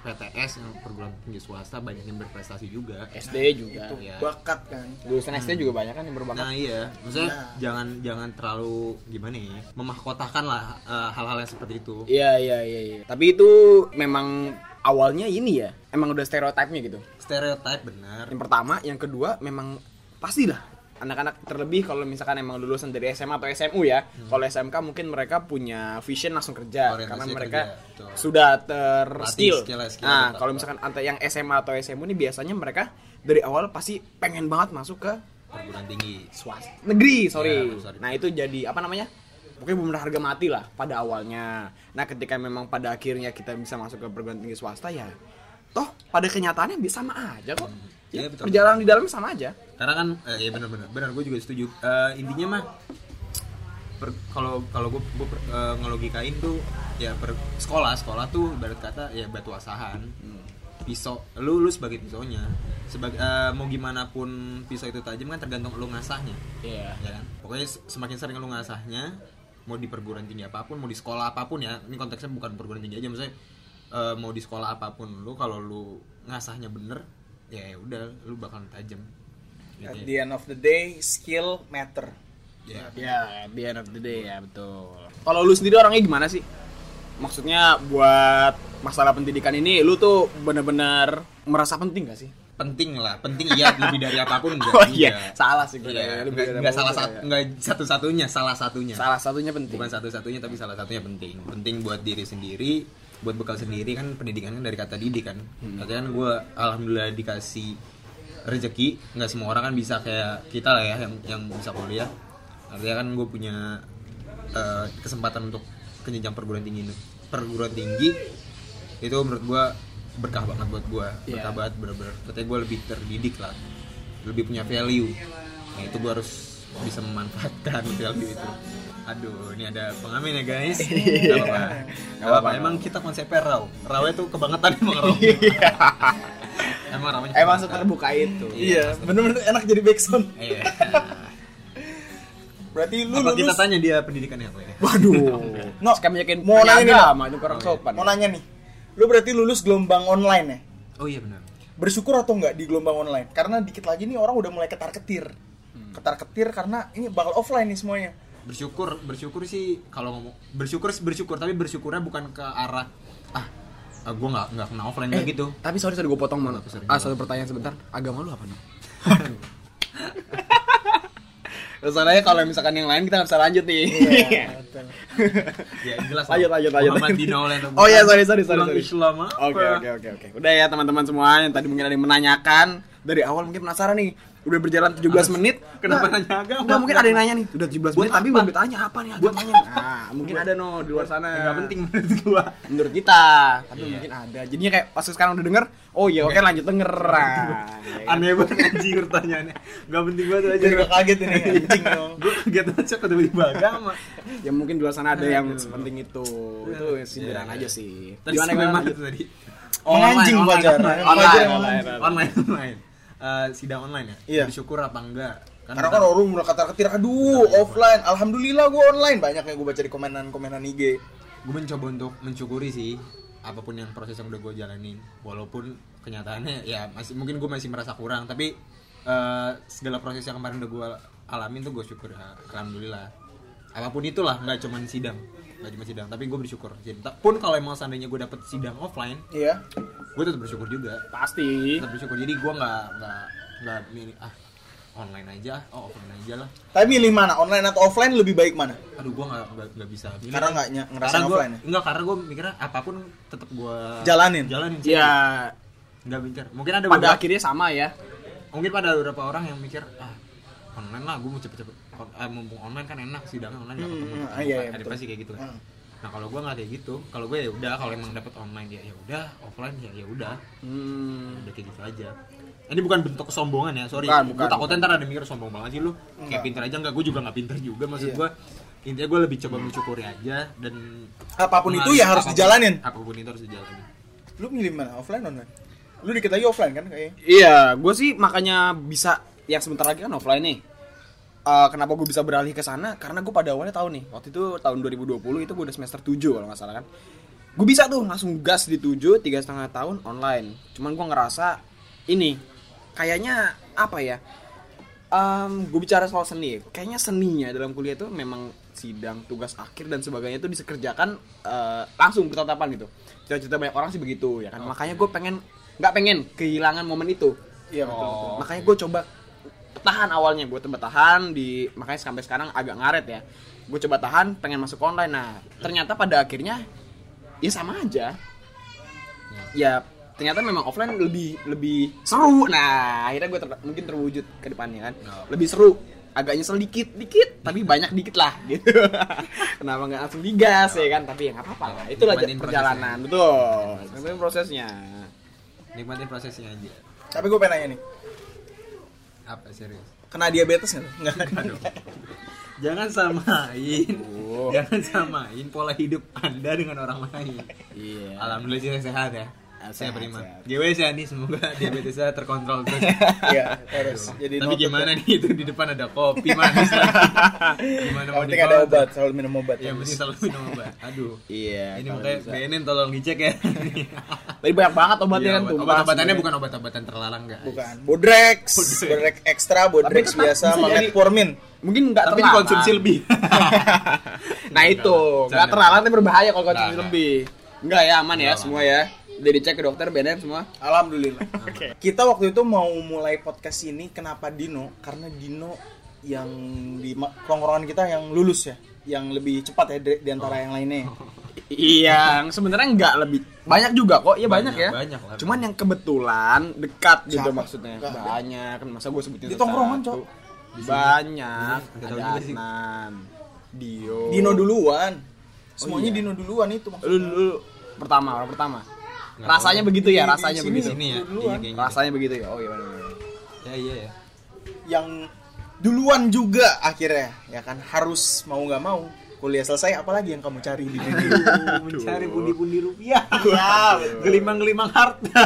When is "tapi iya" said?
193.62-193.92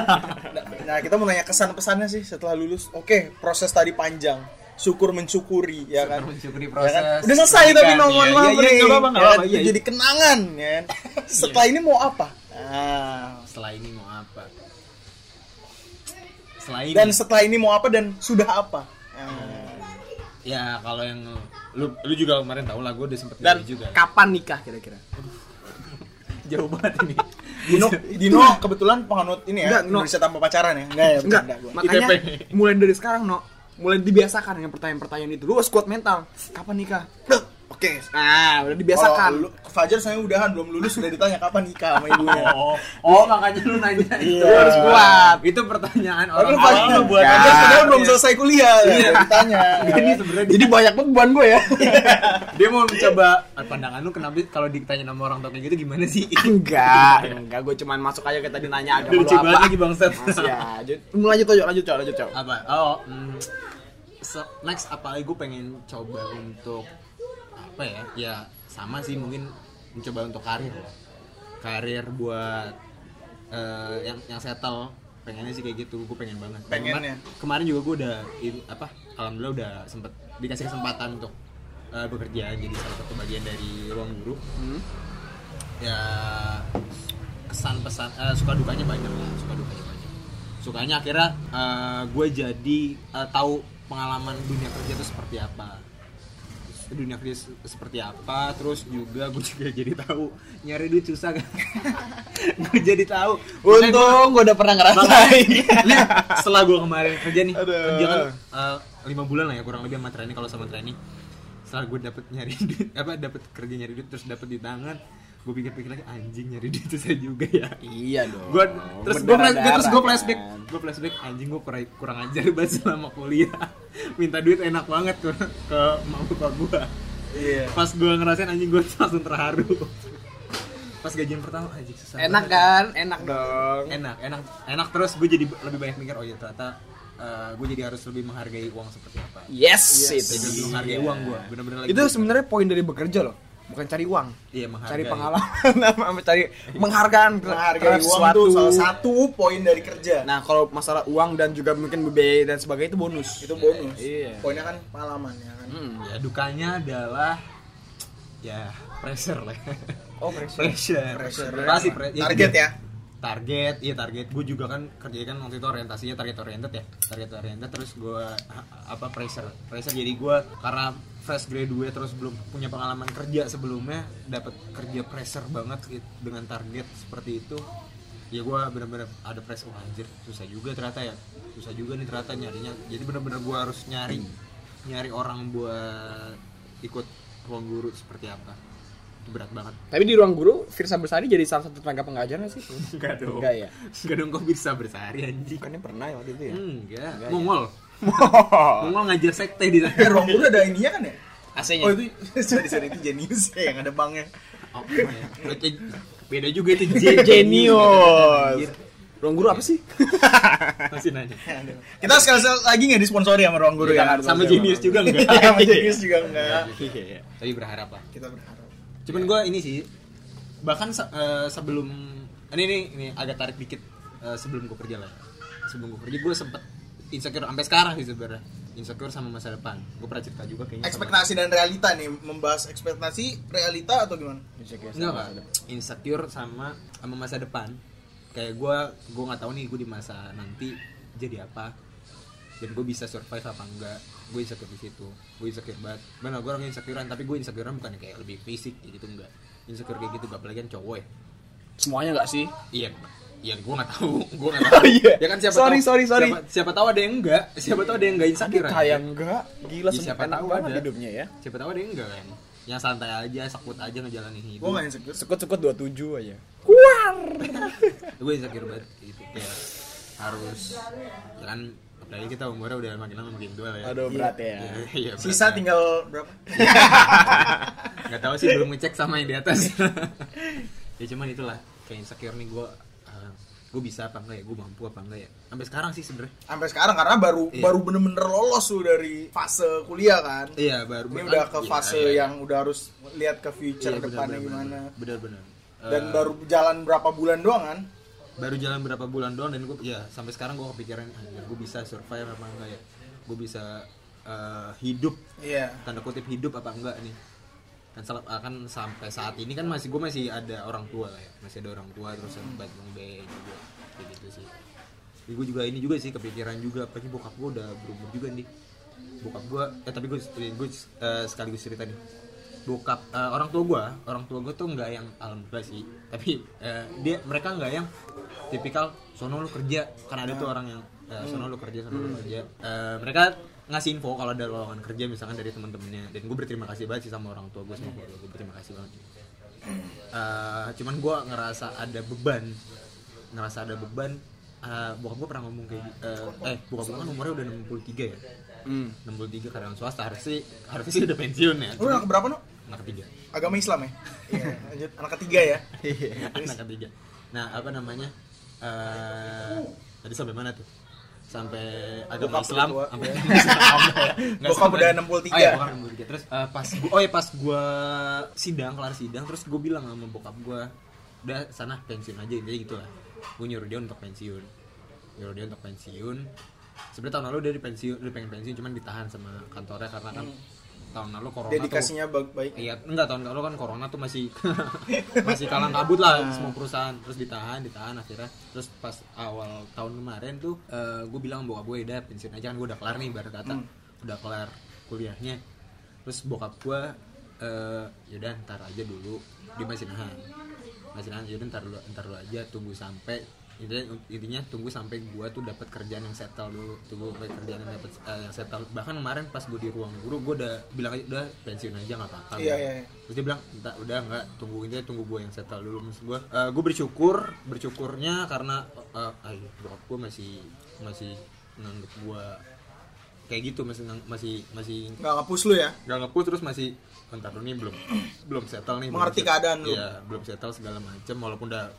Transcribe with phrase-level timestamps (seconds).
[0.85, 4.37] nah kita mau nanya kesan pesannya sih setelah lulus oke proses tadi panjang
[4.75, 6.75] syukur mensyukuri ya kan Mensyukuri Ya kan?
[6.75, 7.23] proses.
[7.25, 8.75] Udah selesai tapi nomor Iya, iya, iya, nih.
[8.75, 9.31] nggak apa-apa, nggak Ya kan?
[9.31, 9.67] apa-apa, iya, iya.
[9.71, 10.85] Jadi kenangan ya kan.
[11.39, 12.27] Setelah ini mau apa?
[12.53, 13.44] Ah.
[13.55, 14.51] Setelah ini mau apa?
[16.59, 16.95] Setelah ini.
[16.99, 18.83] Dan setelah ini mau apa dan sudah apa?
[19.15, 19.71] Ah.
[20.43, 21.23] ya kalau yang
[21.79, 23.95] lu lu juga kemarin tahu lah gue udah sempet Dan juga.
[23.95, 24.99] kapan nikah kira-kira?
[26.51, 27.15] Jauh banget ini.
[27.71, 27.87] Dino,
[28.27, 30.03] Dino kebetulan penganut ini ya, Enggak, no.
[30.03, 30.87] Indonesia tanpa pacaran ya?
[30.91, 31.71] Enggak ya, Enggak, bercanda gua.
[31.79, 32.13] makanya ITP.
[32.51, 33.39] mulai dari sekarang, no.
[33.79, 35.45] Mulai dibiasakan dengan pertanyaan-pertanyaan itu.
[35.47, 36.27] Lu harus kuat mental.
[36.51, 37.03] Kapan nikah?
[37.31, 37.43] Duh,
[37.85, 38.01] Oke.
[38.17, 39.31] Nah, udah dibiasakan.
[39.45, 42.43] Lu, Fajar saya udahan belum lulus sudah ditanya kapan nikah sama ibunya.
[42.55, 44.41] Oh, oh makanya lu nanya itu.
[44.41, 44.47] Iya.
[44.47, 45.37] Lu harus kuat.
[45.45, 47.25] Itu pertanyaan orang lu Fajar awam buat.
[47.27, 48.09] Fajar padahal belum Iya.
[48.09, 49.61] selesai kuliah ya, ditanya.
[50.01, 51.61] Ini sebenarnya Jadi banyak beban gue ya.
[52.59, 56.05] dia mau mencoba eh, pandangan lu kenapa kalau ditanya sama orang tua kayak gitu gimana
[56.09, 56.25] sih?
[56.47, 57.61] enggak, enggak.
[57.67, 59.65] Gue cuman masuk aja ke tadi nanya agama lu Lucu banget apa.
[59.67, 60.13] lagi bangsat.
[60.25, 60.95] Masih aja.
[61.13, 62.31] Mulai lanjut aja, lanjut, lanjut, Cok.
[62.31, 63.35] apa oh mm,
[64.63, 66.87] next apa lagi gue pengen coba untuk
[67.75, 68.03] apa ya?
[68.15, 68.35] Ya
[68.71, 69.51] sama sih mungkin
[69.95, 70.71] mencoba untuk karir
[71.59, 72.71] karir buat
[73.51, 74.95] eh, yang yang settle.
[75.25, 76.61] Pengennya sih kayak gitu gue pengen banget.
[76.69, 76.93] Pengennya.
[76.95, 81.33] kemarin, kemarin juga gue udah in- apa alhamdulillah udah sempet dikasih kesempatan untuk
[81.91, 84.37] eh, bekerja jadi salah satu bagian dari ruang guru.
[84.61, 84.81] Hmm.
[85.83, 85.99] ya
[87.51, 90.11] kesan pesan eh, suka dukanya banyak lah suka dukanya banyak.
[90.61, 91.29] Sukanya akhirnya
[92.09, 95.81] gue jadi eh, tahu pengalaman dunia kerja itu seperti apa
[96.93, 100.29] dunia kerja se- seperti apa terus juga gue juga jadi tahu
[100.63, 101.47] nyari duit susah kan
[102.69, 105.49] gue jadi tahu Untung gue udah pernah ngerasain.
[105.49, 106.01] Makanya,
[106.45, 107.73] setelah gue kemarin kerja nih Aduh.
[107.73, 108.77] kerja kan eh,
[109.09, 110.97] lima bulan lah ya kurang lebih sama training kalau sama training
[111.65, 114.97] setelah gue dapet nyari duit apa dapet kerja nyari duit terus dapet di tangan
[115.45, 118.49] gue pikir-pikir lagi anjing nyari duit susah juga ya Iya dong.
[118.49, 118.65] gue
[119.05, 120.05] terus gue terus gue kan.
[120.07, 123.53] flashback gue flashback anjing gue kurang, kurang ajar banget selama kuliah
[124.19, 125.31] minta duit enak banget ke
[125.69, 126.81] ke emak bapak gue
[127.35, 127.67] Iya.
[127.71, 129.75] pas gue ngerasain anjing gue langsung terharu
[130.99, 132.55] pas gajian pertama anjing susah Enak banget.
[132.57, 132.85] kan?
[132.97, 133.85] Enak dong.
[133.91, 136.81] enak enak enak terus gue jadi lebih banyak mikir oh ya ternyata
[137.55, 140.25] gue jadi harus lebih menghargai uang seperti apa Yes, Yes.
[140.25, 140.35] itu.
[140.41, 143.37] jadi menghargai uang gue bener-bener lagi Itu sebenarnya poin dari bekerja loh.
[143.65, 144.29] Bukan cari uang.
[144.51, 145.73] iya menghargai Cari pengalaman
[146.05, 148.37] sama cari penghargaan ter- Menghargai uang sesuatu.
[148.37, 150.21] tuh salah satu poin dari kerja.
[150.23, 153.29] Nah, kalau masalah uang dan juga mungkin biaya dan sebagainya itu bonus.
[153.41, 153.97] itu bonus.
[153.97, 154.37] Iya.
[154.39, 155.67] Poinnya kan pengalaman ya kan.
[155.67, 155.93] Hmm.
[156.05, 157.33] ya dukanya adalah
[158.41, 158.69] ya
[159.01, 159.57] pressure lah
[160.19, 160.69] Oh, pressure.
[160.69, 161.51] pressure Pressure.
[161.65, 162.69] pasti pre- Target ya.
[163.25, 164.29] Target iya target.
[164.29, 166.85] Gue juga kan kerja kan waktu itu orientasinya target oriented ya.
[166.85, 168.25] Target oriented terus gue
[168.85, 169.49] apa pressure.
[169.73, 170.93] Pressure jadi gue karena
[171.25, 175.81] fresh graduate terus belum punya pengalaman kerja sebelumnya dapat kerja pressure banget
[176.21, 177.57] dengan target seperti itu.
[178.29, 181.17] Ya gue bener-bener ada pressure oh, anjir susah juga ternyata ya.
[181.57, 182.77] Susah juga nih ternyata nyarinya.
[182.93, 184.21] Jadi bener-bener gue harus nyari
[184.85, 186.37] nyari orang buat
[186.85, 187.07] ikut
[187.49, 188.74] ruang guru seperti apa
[189.25, 192.53] itu berat banget Tapi di ruang guru, Firsa Bersari jadi salah satu tenaga pengajar nggak
[192.53, 192.63] sih?
[192.93, 193.41] Enggak dong.
[193.41, 193.69] Enggak ya?
[193.73, 195.57] Enggak dong kok bisa bersehari anjing.
[195.57, 196.55] Bukannya pernah ya waktu itu ya?
[196.55, 197.11] Enggak.
[197.11, 197.33] Enggak ya?
[197.33, 197.63] Mongol.
[198.85, 199.97] Mongol ngajar sekte di sana.
[200.13, 201.15] ruang guru ada ininya kan ya?
[201.55, 201.85] AC-nya.
[201.87, 202.05] Oh itu
[202.45, 204.29] sorry sorry itu jenius ya yang ada banknya.
[204.75, 205.25] Oh, ya.
[206.27, 207.79] Beda juga itu J- Genius.
[208.61, 208.71] Anjir.
[209.23, 209.81] Ruang guru apa sih?
[210.93, 211.33] Masih nanya.
[211.97, 214.21] Kita sekali lagi nggak disponsori sama ruang guru ya.
[214.21, 215.25] Sama Genius juga enggak?
[215.25, 216.63] Iya, sama jenius juga enggak.
[216.77, 217.21] Iya.
[217.41, 218.03] Tapi berharap lah.
[218.13, 218.54] Kita berharap.
[219.05, 219.79] Cuman gue ini sih
[220.61, 221.89] bahkan se- eh, sebelum
[222.51, 223.81] ini nih ini agak tarik dikit
[224.19, 225.21] eh, sebelum gue kerja lah ya.
[225.67, 226.63] sebelum gue kerja gue sempet
[227.11, 228.41] insecure sampai sekarang sih sebenarnya
[228.75, 232.63] insecure sama masa depan gue pernah cerita juga kayaknya sama- ekspektasi dan realita nih membahas
[232.67, 235.21] ekspektasi realita atau gimana Insecure Enggak sama Pak.
[235.21, 235.53] masa depan.
[235.69, 237.69] insecure sama sama masa depan
[238.31, 238.77] kayak gue
[239.11, 240.69] gue nggak tahu nih gue di masa nanti
[241.15, 241.71] jadi apa
[242.57, 246.51] dan gue bisa survive apa enggak gue insecure di situ gue insecure banget benar gue
[246.51, 249.31] orang insecurean tapi gue insecurean bukan kayak lebih fisik gitu enggak
[249.65, 251.07] insecure kayak gitu gak apalagi kan cowok ya
[251.75, 252.47] Semuanya nggak sih?
[252.71, 252.89] iya
[253.41, 255.13] iya gue nggak tahu gue nggak tahu Oh, iya.
[255.19, 256.29] ya kan siapa Sorry, tahu, sorry, sorry.
[256.29, 258.97] siapa, siapa tahu ada yang enggak siapa tahu ada yang enggak insecure Kayak aja.
[258.97, 259.43] enggak.
[259.65, 260.69] Gila Ya, siapa enak tahu ada.
[260.73, 261.25] hidupnya ya.
[261.41, 262.27] siapa tahu ada yang enggak kan
[262.65, 265.85] yang santai aja sekut aja ngejalanin hidup gue gak insecure Sekut-sekut 27
[266.17, 266.37] aja.
[268.17, 269.57] gue insecure banget gitu kayak
[270.15, 270.61] harus
[271.37, 271.61] ya kan
[272.05, 273.85] apalagi kita umurnya udah makin lama makin tua lah ya.
[273.91, 274.45] Aduh berat ya.
[274.45, 275.55] Iya, iya, berat sisa ya.
[275.57, 275.81] tinggal
[276.13, 276.31] berapa?
[278.13, 279.59] Nggak tahu sih belum ngecek sama yang di atas.
[280.95, 281.59] Ya cuman itulah
[281.91, 282.67] kayak insecure nih gue
[283.75, 284.43] gue bisa apa enggak ya?
[284.47, 285.31] Gue mampu apa enggak ya?
[285.51, 286.35] Sampai sekarang sih sebenarnya.
[286.47, 287.63] Sampai sekarang karena baru Iya.
[287.67, 290.47] baru bener-bener lolos tuh dari fase kuliah kan.
[290.55, 292.19] Iya baru ini udah ke iya, fase iya, iya.
[292.23, 294.79] yang udah harus lihat ke future Iya, depannya gimana.
[294.95, 295.19] benar
[295.85, 297.79] dan Eh, baru jalan berapa bulan doang kan
[298.35, 301.07] baru jalan berapa bulan doang dan gue ya sampai sekarang gue kepikiran
[301.47, 302.81] gue bisa survive apa enggak ya?
[303.25, 303.63] Gue bisa
[304.27, 305.71] eh, hidup iya.
[305.87, 307.15] tanda kutip hidup apa enggak nih?
[307.95, 311.31] Kan sel- akan sampai saat ini kan masih gue masih ada orang tua lah ya
[311.47, 313.55] masih ada orang tua terus sempat bang B juga
[313.95, 314.47] kayak gitu sih.
[315.25, 318.47] Jadi gue juga ini juga sih kepikiran juga apalagi bokap gue udah berumur juga nih.
[319.23, 320.19] Bokap gue eh tapi gue
[320.59, 320.69] gue
[321.01, 322.24] eh, sekaligus cerita nih
[322.65, 325.83] bokap eh, orang tua gue orang tua gue tuh nggak yang alhamdulillah sih.
[326.09, 327.87] Tapi eh, dia mereka nggak yang
[328.49, 332.17] tipikal sono lu kerja kan ada tuh orang yang eh, sono lu kerja sono lu
[332.19, 332.41] kerja.
[332.43, 336.85] Eh, mereka ngasih info kalau ada lowongan kerja misalkan dari teman-temannya dan gue berterima kasih
[336.85, 338.93] banget sih sama orang tua gue sama keluarga gue berterima kasih banget.
[340.13, 342.45] Eh, cuman gue ngerasa ada beban
[343.33, 344.13] ngerasa ada beban.
[344.61, 348.05] Eh, bokap gue pernah ngomong kayak gi- eh, eh bokap gue kan umurnya udah 63
[348.07, 348.19] ya?
[348.65, 348.89] Hmm.
[349.05, 351.73] 63 karyawan swasta harusnya harusnya sih udah pensiun ya.
[351.77, 353.05] Lu anak berapa no anak ketiga.
[353.35, 353.91] Agama Islam ya?
[354.33, 354.47] Iya.
[354.71, 354.91] Lanjut.
[354.99, 355.59] Anak ketiga ya?
[356.33, 356.89] Anak ketiga.
[357.35, 358.09] Nah apa namanya?
[358.63, 359.59] Eh
[360.05, 360.67] tadi sampai mana tuh?
[361.25, 361.67] Sampai
[362.13, 362.69] agama Bokap Islam.
[362.93, 363.09] sampai
[364.39, 365.35] Nggak Bokap udah 63.
[365.35, 365.69] oh iya bokap
[366.05, 367.63] 63 terus eh, pas gua, oh ya pas gua
[368.37, 370.69] sidang kelar sidang terus gue bilang sama bokap gua
[371.25, 372.89] udah sana pensiun aja intinya gitu lah.
[373.41, 374.45] Gue nyuruh dia untuk pensiun.
[375.17, 376.17] Nyuruh dia untuk pensiun.
[376.93, 380.27] Sebenarnya tahun lalu dia di pensiun dia pengen pensiun cuman ditahan sama kantornya karena kan
[380.95, 384.31] tahun lalu corona tuh dedikasinya ba- baik Iya, enggak tahun lalu kan corona tuh masih
[385.29, 388.31] masih kalang kabut lah semua perusahaan terus ditahan, ditahan akhirnya.
[388.55, 390.55] Terus pas awal tahun kemarin tuh
[391.05, 393.55] gue bilang bokap gue udah pensiun aja kan gue udah kelar nih baru kata
[394.07, 394.49] udah kelar
[394.87, 395.37] kuliahnya.
[396.07, 396.81] Terus bokap gue
[397.43, 399.19] eh yaudah ntar aja dulu.
[399.59, 400.15] Dia masih nahan.
[400.95, 403.19] Masih nahan yaudah ntar dulu ntar dulu aja tunggu sampai
[403.65, 406.75] intinya, intinya tunggu sampai gua tuh dapat kerjaan yang settle dulu.
[406.87, 408.65] Tunggu sampai kerjaan yang dapat eh, yang settle.
[408.71, 412.11] Bahkan kemarin pas gue di ruang guru gue udah bilang aja udah pensiun aja nggak
[412.13, 412.35] apa-apa.
[412.37, 412.85] Iya, iya, iya.
[413.09, 415.79] terus dia bilang udah nggak tunggu intinya tunggu gue yang settle dulu.
[415.89, 417.17] Maksud gue gue bersyukur
[417.49, 420.33] bersyukurnya karena uh, ayo bokap gue masih
[420.85, 421.13] masih
[421.57, 422.25] nganggep gue
[423.25, 425.73] kayak gitu masih masih masih nggak ngapus lu ya?
[425.89, 426.77] Nggak ngepus terus masih
[427.15, 427.75] entar dulu nih belum
[428.27, 429.71] belum settle nih Mengerti keadaan lu.
[429.71, 431.71] iya belum settle segala macam walaupun udah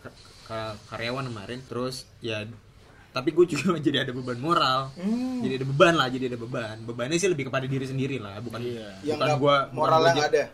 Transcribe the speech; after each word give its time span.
karyawan 0.92 1.26
kemarin 1.30 1.60
terus 1.66 2.06
ya 2.22 2.46
tapi 3.16 3.32
gue 3.32 3.46
juga 3.48 3.80
jadi 3.88 4.04
ada 4.04 4.12
beban 4.12 4.36
moral. 4.44 4.92
Hmm. 5.00 5.40
jadi 5.40 5.64
ada 5.64 5.66
beban 5.72 5.94
lah 5.96 6.08
jadi 6.12 6.36
ada 6.36 6.38
beban. 6.38 6.76
Bebannya 6.84 7.16
sih 7.16 7.32
lebih 7.32 7.48
kepada 7.48 7.64
diri 7.64 7.88
sendiri 7.88 8.20
lah 8.20 8.44
bukan 8.44 8.60
yang 9.08 9.16
bukan 9.16 9.40
gue 9.40 9.56
moralnya 9.72 10.12
nggak 10.20 10.30
ada. 10.36 10.46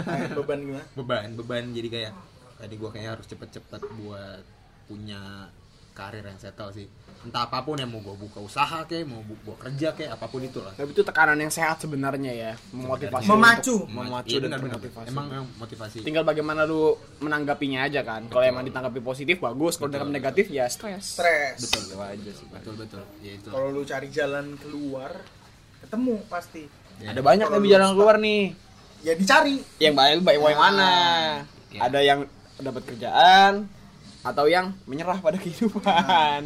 Nah, 0.00 0.32
beban 0.40 0.58
gimana? 0.64 0.86
Beban 0.96 1.28
beban. 1.36 1.64
Jadi 1.76 1.88
kayak 1.92 2.12
tadi 2.56 2.74
gue 2.80 2.88
kayaknya 2.88 3.10
harus 3.20 3.26
cepet-cepet 3.28 3.82
buat 4.00 4.42
punya 4.88 5.52
karir 5.96 6.20
yang 6.20 6.36
settle 6.36 6.68
sih 6.70 6.84
entah 7.18 7.42
apa 7.42 7.58
pun 7.60 7.74
yang 7.74 7.88
mau 7.88 7.98
gue 7.98 8.14
buka 8.14 8.38
usaha 8.38 8.84
kayak 8.84 9.02
mau 9.02 9.18
bu- 9.18 9.34
gua 9.42 9.56
kerja 9.58 9.90
kayak 9.90 10.14
apa 10.14 10.28
pun 10.28 10.38
itu 10.40 10.60
lah 10.60 10.70
Tapi 10.70 10.92
itu 10.92 11.02
tekanan 11.02 11.34
yang 11.34 11.48
sehat 11.48 11.80
sebenarnya 11.80 12.30
ya, 12.30 12.52
memotivasi. 12.70 13.26
Memacu. 13.26 13.74
untuk- 13.82 13.90
Memacu 13.90 14.28
Iya, 14.28 14.38
dan 14.38 14.60
benar, 14.60 14.78
emang 15.02 15.26
emang 15.26 15.46
motivasi 15.56 15.96
tinggal 16.02 16.22
bagaimana 16.22 16.62
lu 16.62 16.94
menanggapinya 17.18 17.82
aja 17.82 18.04
kan. 18.04 18.28
Kalau 18.28 18.44
emang 18.44 18.62
ditanggapi 18.62 19.00
positif 19.00 19.40
bagus, 19.40 19.74
kalau 19.74 19.88
ditanggapi 19.88 20.14
negatif 20.14 20.46
ya 20.48 20.68
stres. 20.68 21.18
stres 21.18 21.58
Betul 21.58 21.82
itu 21.82 21.96
aja 21.98 22.30
sih. 22.30 22.46
Betul 22.46 22.74
betul 22.76 23.02
ya 23.18 23.32
itu 23.32 23.48
kalau 23.48 23.68
lu 23.70 23.82
cari 23.82 24.06
jalan 24.08 24.46
keluar 24.56 25.10
ketemu 25.80 26.14
pasti 26.28 26.62
Ya. 26.96 27.10
Ada 27.10 27.20
banyak 27.20 27.46
tapi 27.50 27.66
jalan 27.66 27.90
keluar 27.92 28.16
nih. 28.16 28.54
ya 29.02 29.12
dicari 29.12 29.60
Yang 29.76 29.94
baik 29.94 30.18
baik 30.22 30.38
yang 30.46 30.56
mana? 30.56 30.90
Ya. 31.68 31.80
Ada 31.82 31.98
yang 32.00 32.20
dapat 32.56 32.82
kerjaan 32.86 33.52
atau 34.26 34.50
yang 34.50 34.74
menyerah 34.84 35.22
pada 35.22 35.38
kehidupan. 35.38 36.42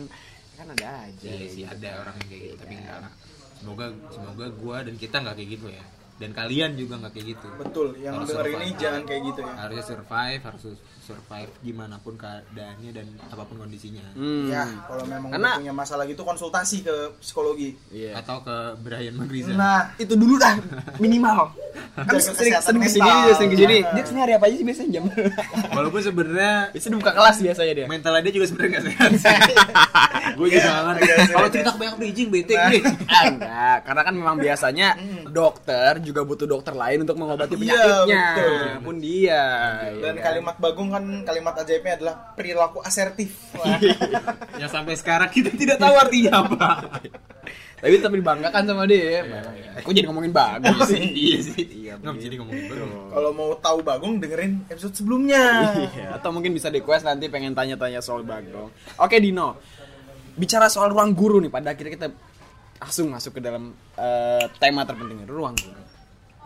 Kan 0.54 0.66
ada 0.76 1.08
aja. 1.08 1.24
Iya 1.24 1.46
sih 1.48 1.64
ada 1.64 2.04
orang 2.04 2.14
yang 2.20 2.28
kayak 2.28 2.42
gitu 2.44 2.54
tapi 2.60 2.74
enggak 2.76 2.98
lah. 3.00 3.12
Semoga 3.56 3.86
semoga 4.12 4.46
gua 4.52 4.76
dan 4.84 4.94
kita 4.96 5.16
nggak 5.20 5.34
kayak 5.36 5.50
gitu 5.56 5.66
ya. 5.72 5.84
Dan 6.20 6.36
kalian 6.36 6.76
juga 6.76 7.00
nggak 7.00 7.12
kayak 7.16 7.26
gitu. 7.32 7.48
betul 7.56 7.88
yang 7.96 8.12
Harus 8.20 8.28
denger 8.28 8.44
survive. 8.44 8.60
ini 8.60 8.68
jangan 8.76 9.02
kayak 9.08 9.22
gitu 9.32 9.40
ya 9.40 9.52
Harusnya 9.56 9.84
survive, 9.88 10.40
harus 10.44 10.62
survive 11.10 11.50
gimana 11.60 11.96
pun 11.96 12.14
keadaannya 12.14 12.90
dan 12.92 13.06
apa 13.24 13.42
pun 13.42 13.58
kondisinya. 13.58 14.06
Hmm. 14.12 14.46
ya 14.46 14.62
kalau 14.84 15.02
memang 15.04 15.30
Karena- 15.30 15.56
punya 15.56 15.74
masalah 15.74 16.04
gitu 16.04 16.22
konsultasi 16.22 16.80
ke 16.80 16.94
psikologi 17.18 17.74
Iya. 17.90 18.14
Atau 18.16 18.40
ke 18.40 18.56
Brian 18.78 19.14
Magriza. 19.14 19.50
nah 19.52 19.90
Itu 19.96 20.14
dulu 20.14 20.36
dah 20.36 20.54
minimal. 20.96 21.50
Kan 22.00 22.16
sering 22.16 22.54
sering 22.56 22.80
ke 22.80 22.88
sini 22.88 23.06
dia 23.06 23.34
sering 23.34 23.50
ke 23.50 23.58
sini. 23.58 23.76
Jangan. 23.78 23.92
Dia 23.92 24.02
ke 24.02 24.08
sini 24.08 24.20
hari 24.20 24.32
apa 24.32 24.44
aja 24.44 24.54
sih 24.54 24.64
biasanya 24.64 24.90
jam? 24.92 25.04
Walaupun 25.76 26.00
sebenarnya 26.00 26.52
Biasanya 26.70 26.96
buka 26.96 27.12
kelas 27.12 27.36
biasanya 27.40 27.72
dia. 27.74 27.86
mentalnya 27.86 28.22
dia 28.22 28.32
juga 28.32 28.46
sebenarnya 28.46 28.70
nggak 28.72 28.84
sehat. 28.86 29.10
gue 30.38 30.46
juga 30.48 30.62
nggak 30.64 30.84
ngerti. 30.84 31.02
Iya, 31.02 31.14
iya, 31.16 31.26
Kalau 31.28 31.42
iya. 31.42 31.52
cerita 31.52 31.70
banyak 31.72 31.94
bridging 31.96 32.28
bete 32.28 32.52
Nah. 32.52 32.68
gue. 32.68 32.80
Ah, 33.06 33.22
enggak, 33.24 33.76
karena 33.82 34.02
kan 34.02 34.14
memang 34.14 34.36
biasanya 34.36 34.88
dokter 35.26 35.90
juga 36.00 36.20
butuh 36.22 36.46
dokter 36.46 36.72
lain 36.72 36.98
untuk 37.00 37.16
mengobati 37.16 37.54
Iya, 37.54 37.60
penyakitnya. 37.60 38.24
betul. 38.30 38.60
Pun 38.82 38.96
dia. 38.98 39.42
Dan 39.96 40.14
kalimat 40.16 40.56
Bagong 40.58 40.90
kan 40.90 40.99
kalimat 41.24 41.54
ajaibnya 41.60 41.92
adalah 42.00 42.14
perilaku 42.36 42.78
asertif. 42.84 43.34
Wah. 43.56 43.78
Ya 44.60 44.66
sampai 44.68 44.94
sekarang 44.96 45.32
kita 45.32 45.52
tidak 45.56 45.80
tahu 45.80 45.94
artinya 45.96 46.44
apa. 46.44 46.68
Tapi 47.80 47.96
tetap 47.96 48.12
dibanggakan 48.12 48.62
sama 48.68 48.84
dia. 48.84 49.24
Eh, 49.24 49.80
kok 49.80 49.92
jadi 49.96 50.04
ngomongin 50.04 50.36
bagus 50.36 50.92
sih? 50.92 51.00
iya 51.16 51.38
sih. 51.40 51.64
Iya, 51.88 51.96
jadi 51.96 52.36
ngomongin 52.36 52.68
betul. 52.68 52.88
Kalau 53.08 53.30
mau 53.32 53.50
tahu 53.56 53.80
Bagong 53.80 54.20
dengerin 54.20 54.68
episode 54.68 54.92
sebelumnya. 54.92 55.72
Iya, 55.80 56.20
atau 56.20 56.28
mungkin 56.28 56.52
bisa 56.52 56.68
request 56.68 57.08
nanti 57.08 57.32
pengen 57.32 57.56
tanya-tanya 57.56 58.04
soal 58.04 58.20
Bagong. 58.20 58.68
Oke 59.00 59.16
Dino, 59.16 59.56
bicara 60.36 60.68
soal 60.68 60.92
ruang 60.92 61.16
guru 61.16 61.40
nih, 61.40 61.48
pada 61.48 61.72
akhirnya 61.72 61.96
kita 61.96 62.08
langsung 62.80 63.08
masuk 63.08 63.36
ke 63.36 63.40
dalam 63.40 63.72
eh, 63.96 64.44
tema 64.60 64.84
terpenting 64.84 65.24
ruang 65.24 65.56
guru. 65.56 65.80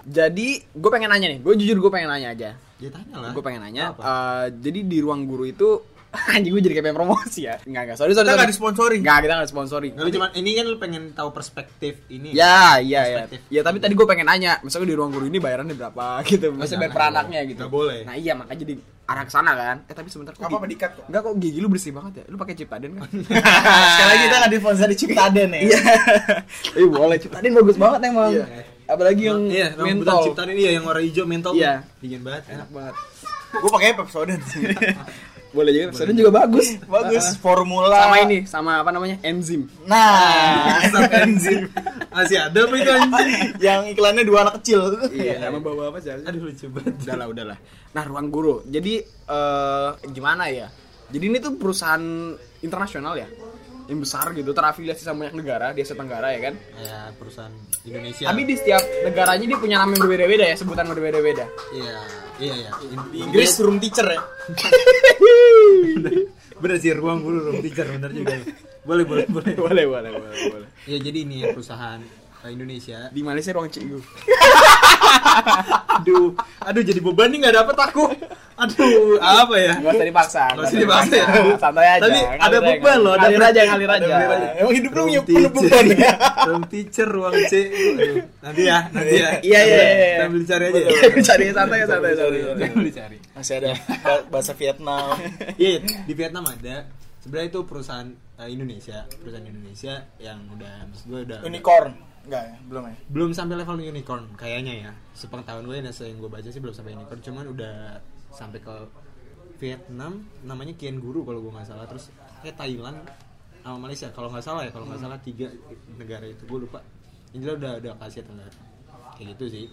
Jadi, 0.05 0.61
gue 0.61 0.91
pengen 0.93 1.11
nanya 1.11 1.33
nih, 1.35 1.41
gue 1.41 1.55
jujur 1.59 1.81
gue 1.81 1.91
pengen 1.91 2.13
nanya 2.13 2.31
aja. 2.31 2.51
Ya 2.79 2.89
tanya 2.91 3.15
lah. 3.21 3.31
Gue 3.31 3.43
pengen 3.43 3.63
nanya, 3.63 3.95
Apa? 3.95 4.01
eh, 4.03 4.45
jadi 4.59 4.81
di 4.83 4.99
ruang 4.99 5.25
guru 5.25 5.47
itu 5.47 5.69
anjing 6.31 6.55
gue 6.55 6.63
jadi 6.63 6.75
kayak 6.79 6.87
pengen 6.91 6.99
promosi 7.03 7.41
ya. 7.43 7.59
Enggak, 7.67 7.83
enggak, 7.91 7.97
sorry, 7.99 8.15
sorry. 8.15 8.23
Kita 8.23 8.31
sorry. 8.31 8.39
nggak 8.39 8.51
disponsori. 8.55 8.97
Enggak, 9.03 9.19
kita 9.27 9.33
enggak 9.35 9.51
sponsori. 9.51 9.89
Nggak, 9.91 10.05
lu 10.07 10.11
cuman 10.15 10.31
ini 10.39 10.51
kan 10.55 10.65
lu 10.71 10.77
pengen 10.79 11.03
tahu 11.11 11.29
perspektif 11.35 11.95
ini. 12.07 12.31
Ya, 12.31 12.79
iya, 12.79 13.01
ya. 13.03 13.03
Perspektif. 13.27 13.39
Ya, 13.51 13.61
tapi 13.67 13.79
tadi 13.83 13.95
gue 13.99 14.07
pengen 14.07 14.27
nanya, 14.31 14.63
misalnya 14.63 14.95
di 14.95 14.97
ruang 14.99 15.11
guru 15.11 15.27
ini 15.27 15.43
bayarannya 15.43 15.75
berapa 15.75 16.05
gitu. 16.31 16.55
Maksudnya 16.55 16.87
bayar 16.87 16.93
per 16.95 17.01
jangan, 17.03 17.15
anaknya 17.19 17.39
nggak 17.43 17.51
gitu. 17.51 17.65
boleh. 17.67 17.67
Nggak 17.67 17.75
boleh. 17.75 17.99
Nah, 18.07 18.15
iya 18.15 18.33
makanya 18.39 18.61
jadi 18.63 18.75
arah 19.05 19.25
ke 19.27 19.33
sana 19.35 19.53
kan. 19.53 19.77
Eh, 19.85 19.95
tapi 19.95 20.09
sebentar 20.09 20.33
kok 20.33 20.47
Apa 20.47 20.57
apa 20.57 20.67
dikat 20.71 20.91
kok? 20.97 21.05
Enggak 21.11 21.23
kok 21.27 21.35
gigi 21.37 21.59
lu 21.61 21.69
bersih 21.69 21.93
banget 21.93 22.13
ya. 22.23 22.25
Lu 22.31 22.37
pakai 22.39 22.55
Ciptaden 22.55 22.91
kan? 22.95 23.09
Sekali 23.93 24.09
lagi 24.09 24.23
kita 24.23 24.37
nggak 24.39 24.53
disponsori 24.55 24.95
Ciptaden 24.95 25.49
ya. 25.51 25.61
Iya. 25.67 25.81
Eh 26.79 26.87
boleh 26.87 27.19
Ciptaden 27.19 27.53
bagus 27.53 27.77
banget 27.77 28.01
emang. 28.07 28.31
Iya. 28.33 28.47
Apalagi 28.85 29.23
yang 29.27 29.41
iya, 29.49 29.73
yang 29.77 30.05
mentol. 30.05 30.29
ciptaan 30.29 30.49
ini 30.53 30.63
ya 30.69 30.73
yang 30.77 30.85
warna 30.85 31.03
hijau 31.03 31.25
mentol. 31.25 31.53
Iya. 31.57 31.85
Dingin 32.01 32.21
banget. 32.21 32.43
Enak 32.53 32.69
banget. 32.69 32.95
Gue 33.55 33.71
pakai 33.71 33.97
Pepsodent 33.97 34.43
sih. 34.51 34.63
Boleh 35.55 35.71
juga. 35.71 35.85
Ciptaden 35.95 36.17
juga 36.19 36.33
bagus. 36.35 36.67
Bagus. 36.99 37.25
Formula. 37.39 37.95
Sama 37.95 38.17
ini, 38.27 38.39
sama 38.45 38.73
apa 38.83 38.91
namanya? 38.91 39.23
Enzim. 39.23 39.71
Nah, 39.87 40.83
Asap 40.83 41.15
enzim. 41.23 41.71
Masih 42.11 42.43
ada 42.43 42.59
apa 42.67 42.75
itu 42.75 42.91
yang 43.63 43.87
iklannya 43.87 44.27
dua 44.27 44.51
anak 44.51 44.59
kecil. 44.61 44.99
Iya, 45.15 45.47
sama 45.47 45.63
bawa 45.63 45.95
apa 45.95 46.03
sih? 46.03 46.11
Aduh 46.11 46.51
lucu 46.51 46.67
banget. 46.75 46.99
Udahlah, 47.07 47.27
udahlah. 47.31 47.59
Nah, 47.95 48.03
ruang 48.03 48.29
guru. 48.35 48.67
Jadi 48.67 48.99
eh 49.07 49.89
gimana 50.11 50.51
ya? 50.51 50.67
Jadi 51.15 51.25
ini 51.31 51.39
tuh 51.39 51.55
perusahaan 51.55 52.35
internasional 52.67 53.15
ya? 53.15 53.31
Yang 53.85 53.99
besar 54.09 54.27
gitu, 54.33 54.51
terafiliasi 54.57 55.05
sama 55.05 55.29
banyak 55.29 55.37
negara 55.45 55.67
di 55.77 55.85
Asia 55.85 55.93
Tenggara 55.93 56.33
ya 56.33 56.41
kan? 56.49 56.55
Ya 56.81 57.13
perusahaan 57.21 57.53
Indonesia. 57.85 58.25
Tapi 58.33 58.41
di 58.49 58.55
setiap 58.57 58.83
negaranya 59.05 59.45
dia 59.45 59.59
punya 59.61 59.77
nama 59.81 59.93
yang 59.93 60.03
berbeda-beda 60.09 60.45
ya, 60.49 60.57
sebutan 60.57 60.89
berbeda-beda. 60.89 61.45
Iya, 61.77 61.97
iya 62.41 62.55
ya. 62.65 62.71
Di 63.13 63.19
Inggris 63.21 63.53
room 63.61 63.77
teacher 63.77 64.09
ya. 64.09 64.21
bener 66.65 66.81
sih 66.81 66.97
ruang 66.97 67.21
guru 67.21 67.53
room 67.53 67.61
teacher 67.61 67.85
bener 67.85 68.09
juga. 68.17 68.41
Boleh, 68.85 69.05
boleh, 69.05 69.25
boleh. 69.29 69.53
boleh, 69.65 69.85
boleh, 69.89 70.11
boleh, 70.13 70.41
boleh. 70.53 70.69
Ya 70.85 71.01
jadi 71.01 71.25
ini 71.25 71.45
ya 71.45 71.57
perusahaan 71.57 72.01
eh, 72.45 72.51
Indonesia. 72.53 73.09
Di 73.09 73.21
Malaysia 73.25 73.53
ruang 73.57 73.73
cikgu. 73.73 74.01
Aduh, 75.95 76.35
aduh 76.59 76.83
jadi 76.83 76.99
beban 76.99 77.31
nih 77.31 77.47
nggak 77.47 77.57
dapet 77.65 77.77
aku. 77.79 78.05
Aduh, 78.55 79.19
apa 79.19 79.55
ya? 79.59 79.75
Gak 79.83 79.93
usah 79.99 80.07
dipaksa. 80.07 80.45
Nggak 80.55 80.67
usah 80.71 80.79
dipaksa 80.79 81.15
ya. 81.19 81.27
Santai 81.63 81.87
aja. 81.99 82.07
Tapi 82.07 82.21
ada 82.39 82.59
beban 82.63 82.99
loh, 83.03 83.13
ada 83.19 83.27
Ngalir 83.27 83.43
aja, 83.43 83.61
ngalir 83.67 83.91
aja. 83.91 84.15
Emang 84.63 84.75
hidup 84.79 84.93
lu 84.95 85.03
punya 85.11 85.21
beban 85.27 85.85
ya. 85.91 86.13
Room 86.47 86.65
teacher, 86.71 87.09
ruang 87.11 87.35
C. 87.51 87.55
Nanti 88.39 88.63
ya, 88.63 88.79
nanti 88.95 89.15
ya. 89.19 89.29
Iya, 89.49 89.61
iya, 89.61 89.61
iya. 89.67 90.07
Kita 90.15 90.25
ambil 90.31 90.43
cari 90.47 90.65
aja. 90.71 90.81
Cari 91.35 91.45
santai, 91.51 91.79
santai, 91.83 92.11
santai. 92.15 92.39
Kita 92.55 92.65
ambil 92.79 92.93
cari. 92.95 93.17
Masih 93.35 93.55
ada 93.59 93.71
ba- 94.07 94.25
bahasa 94.31 94.53
Vietnam. 94.55 95.15
Iya, 95.63 95.79
di 96.07 96.15
Vietnam 96.15 96.45
ada. 96.47 96.87
Sebenarnya 97.19 97.49
itu 97.51 97.61
perusahaan 97.67 98.09
eh, 98.39 98.49
Indonesia, 98.53 99.09
perusahaan 99.19 99.47
Indonesia 99.49 99.95
yang 100.21 100.39
udah 100.55 100.75
maksud 100.93 101.07
gue 101.11 101.21
udah 101.27 101.39
Unicorn. 101.43 101.93
Enggak 102.25 102.45
ya, 102.49 102.57
belum 102.65 102.83
ya. 102.89 102.95
belum 103.13 103.31
sampai 103.37 103.55
level 103.61 103.77
unicorn 103.85 104.25
kayaknya 104.41 104.89
ya. 104.89 104.93
Sepengetahuan 105.13 105.69
gue 105.69 105.77
yang 105.77 106.19
gue 106.21 106.31
baca 106.33 106.49
sih 106.49 106.57
belum 106.57 106.73
sampai 106.73 106.97
unicorn, 106.97 107.21
cuman 107.21 107.45
udah 107.53 108.01
sampai 108.35 108.59
ke 108.61 108.75
Vietnam 109.63 110.27
namanya 110.43 110.75
Kian 110.75 110.99
Guru 110.99 111.23
kalau 111.23 111.41
gue 111.41 111.53
nggak 111.55 111.69
salah. 111.71 111.87
Terus 111.87 112.11
kayak 112.43 112.59
Thailand 112.59 112.99
sama 113.63 113.77
Malaysia. 113.89 114.11
Kalau 114.11 114.29
nggak 114.29 114.45
salah 114.45 114.63
ya 114.67 114.71
kalau 114.75 114.87
nggak 114.91 115.01
salah 115.01 115.19
tiga 115.23 115.49
negara 115.97 116.27
itu. 116.27 116.43
Gue 116.45 116.67
lupa. 116.67 116.83
Ini 117.35 117.43
udah 117.51 117.83
udah 117.83 117.93
ke 117.99 118.05
Asia 118.07 118.23
Tenggara 118.23 118.53
kayak 119.15 119.39
gitu 119.39 119.45
sih. 119.51 119.65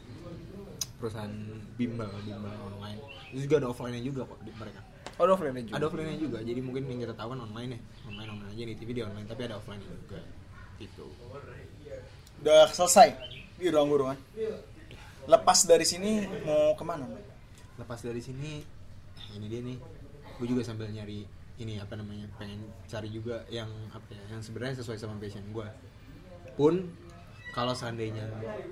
Perusahaan 1.01 1.33
bimbel 1.75 2.09
bimbel 2.25 2.53
online. 2.61 3.01
Itu 3.33 3.49
juga 3.49 3.55
ada 3.65 3.67
offline 3.73 3.93
nya 3.97 4.01
juga 4.05 4.21
kok 4.29 4.39
di 4.45 4.51
mereka. 4.53 4.81
Oh, 5.17 5.23
ada 5.27 5.33
offline 5.37 5.53
juga. 5.61 5.75
ada 5.77 5.85
offline 5.89 6.07
nya 6.13 6.17
juga. 6.17 6.37
Jadi 6.41 6.59
mungkin 6.61 6.83
yang 6.89 6.99
kita 7.05 7.13
tahu 7.17 7.33
kan 7.33 7.39
online 7.41 7.69
ya. 7.77 7.79
Online 8.09 8.29
online 8.37 8.49
aja 8.53 8.63
di 8.69 8.75
TV 8.77 8.89
di 8.93 9.01
online 9.01 9.27
tapi 9.27 9.41
ada 9.49 9.55
offline 9.57 9.81
nya 9.81 9.89
juga. 9.89 10.19
Gitu. 10.77 11.05
Udah 12.41 12.69
selesai 12.73 13.09
di 13.57 13.67
ruang 13.69 13.89
guru 13.89 14.03
kan. 14.13 14.17
Lepas 15.29 15.69
dari 15.69 15.85
sini 15.85 16.25
mau 16.45 16.73
ke 16.73 16.83
mana? 16.85 17.05
Lepas 17.81 17.99
dari 17.99 18.21
sini 18.21 18.61
ini 19.33 19.45
dia 19.45 19.61
nih. 19.61 19.77
Gue 20.37 20.47
juga 20.47 20.61
sambil 20.61 20.89
nyari 20.89 21.21
ini 21.57 21.77
apa 21.77 21.93
namanya 21.93 22.25
pengen 22.35 22.57
cari 22.85 23.05
juga 23.07 23.45
yang 23.47 23.69
apa 23.91 24.09
ya 24.09 24.23
yang 24.31 24.41
sebenarnya 24.41 24.81
sesuai 24.81 24.97
sama 24.97 25.13
passion 25.17 25.45
gue 25.47 25.67
pun 26.51 26.89
kalau 27.51 27.75
seandainya 27.75 28.25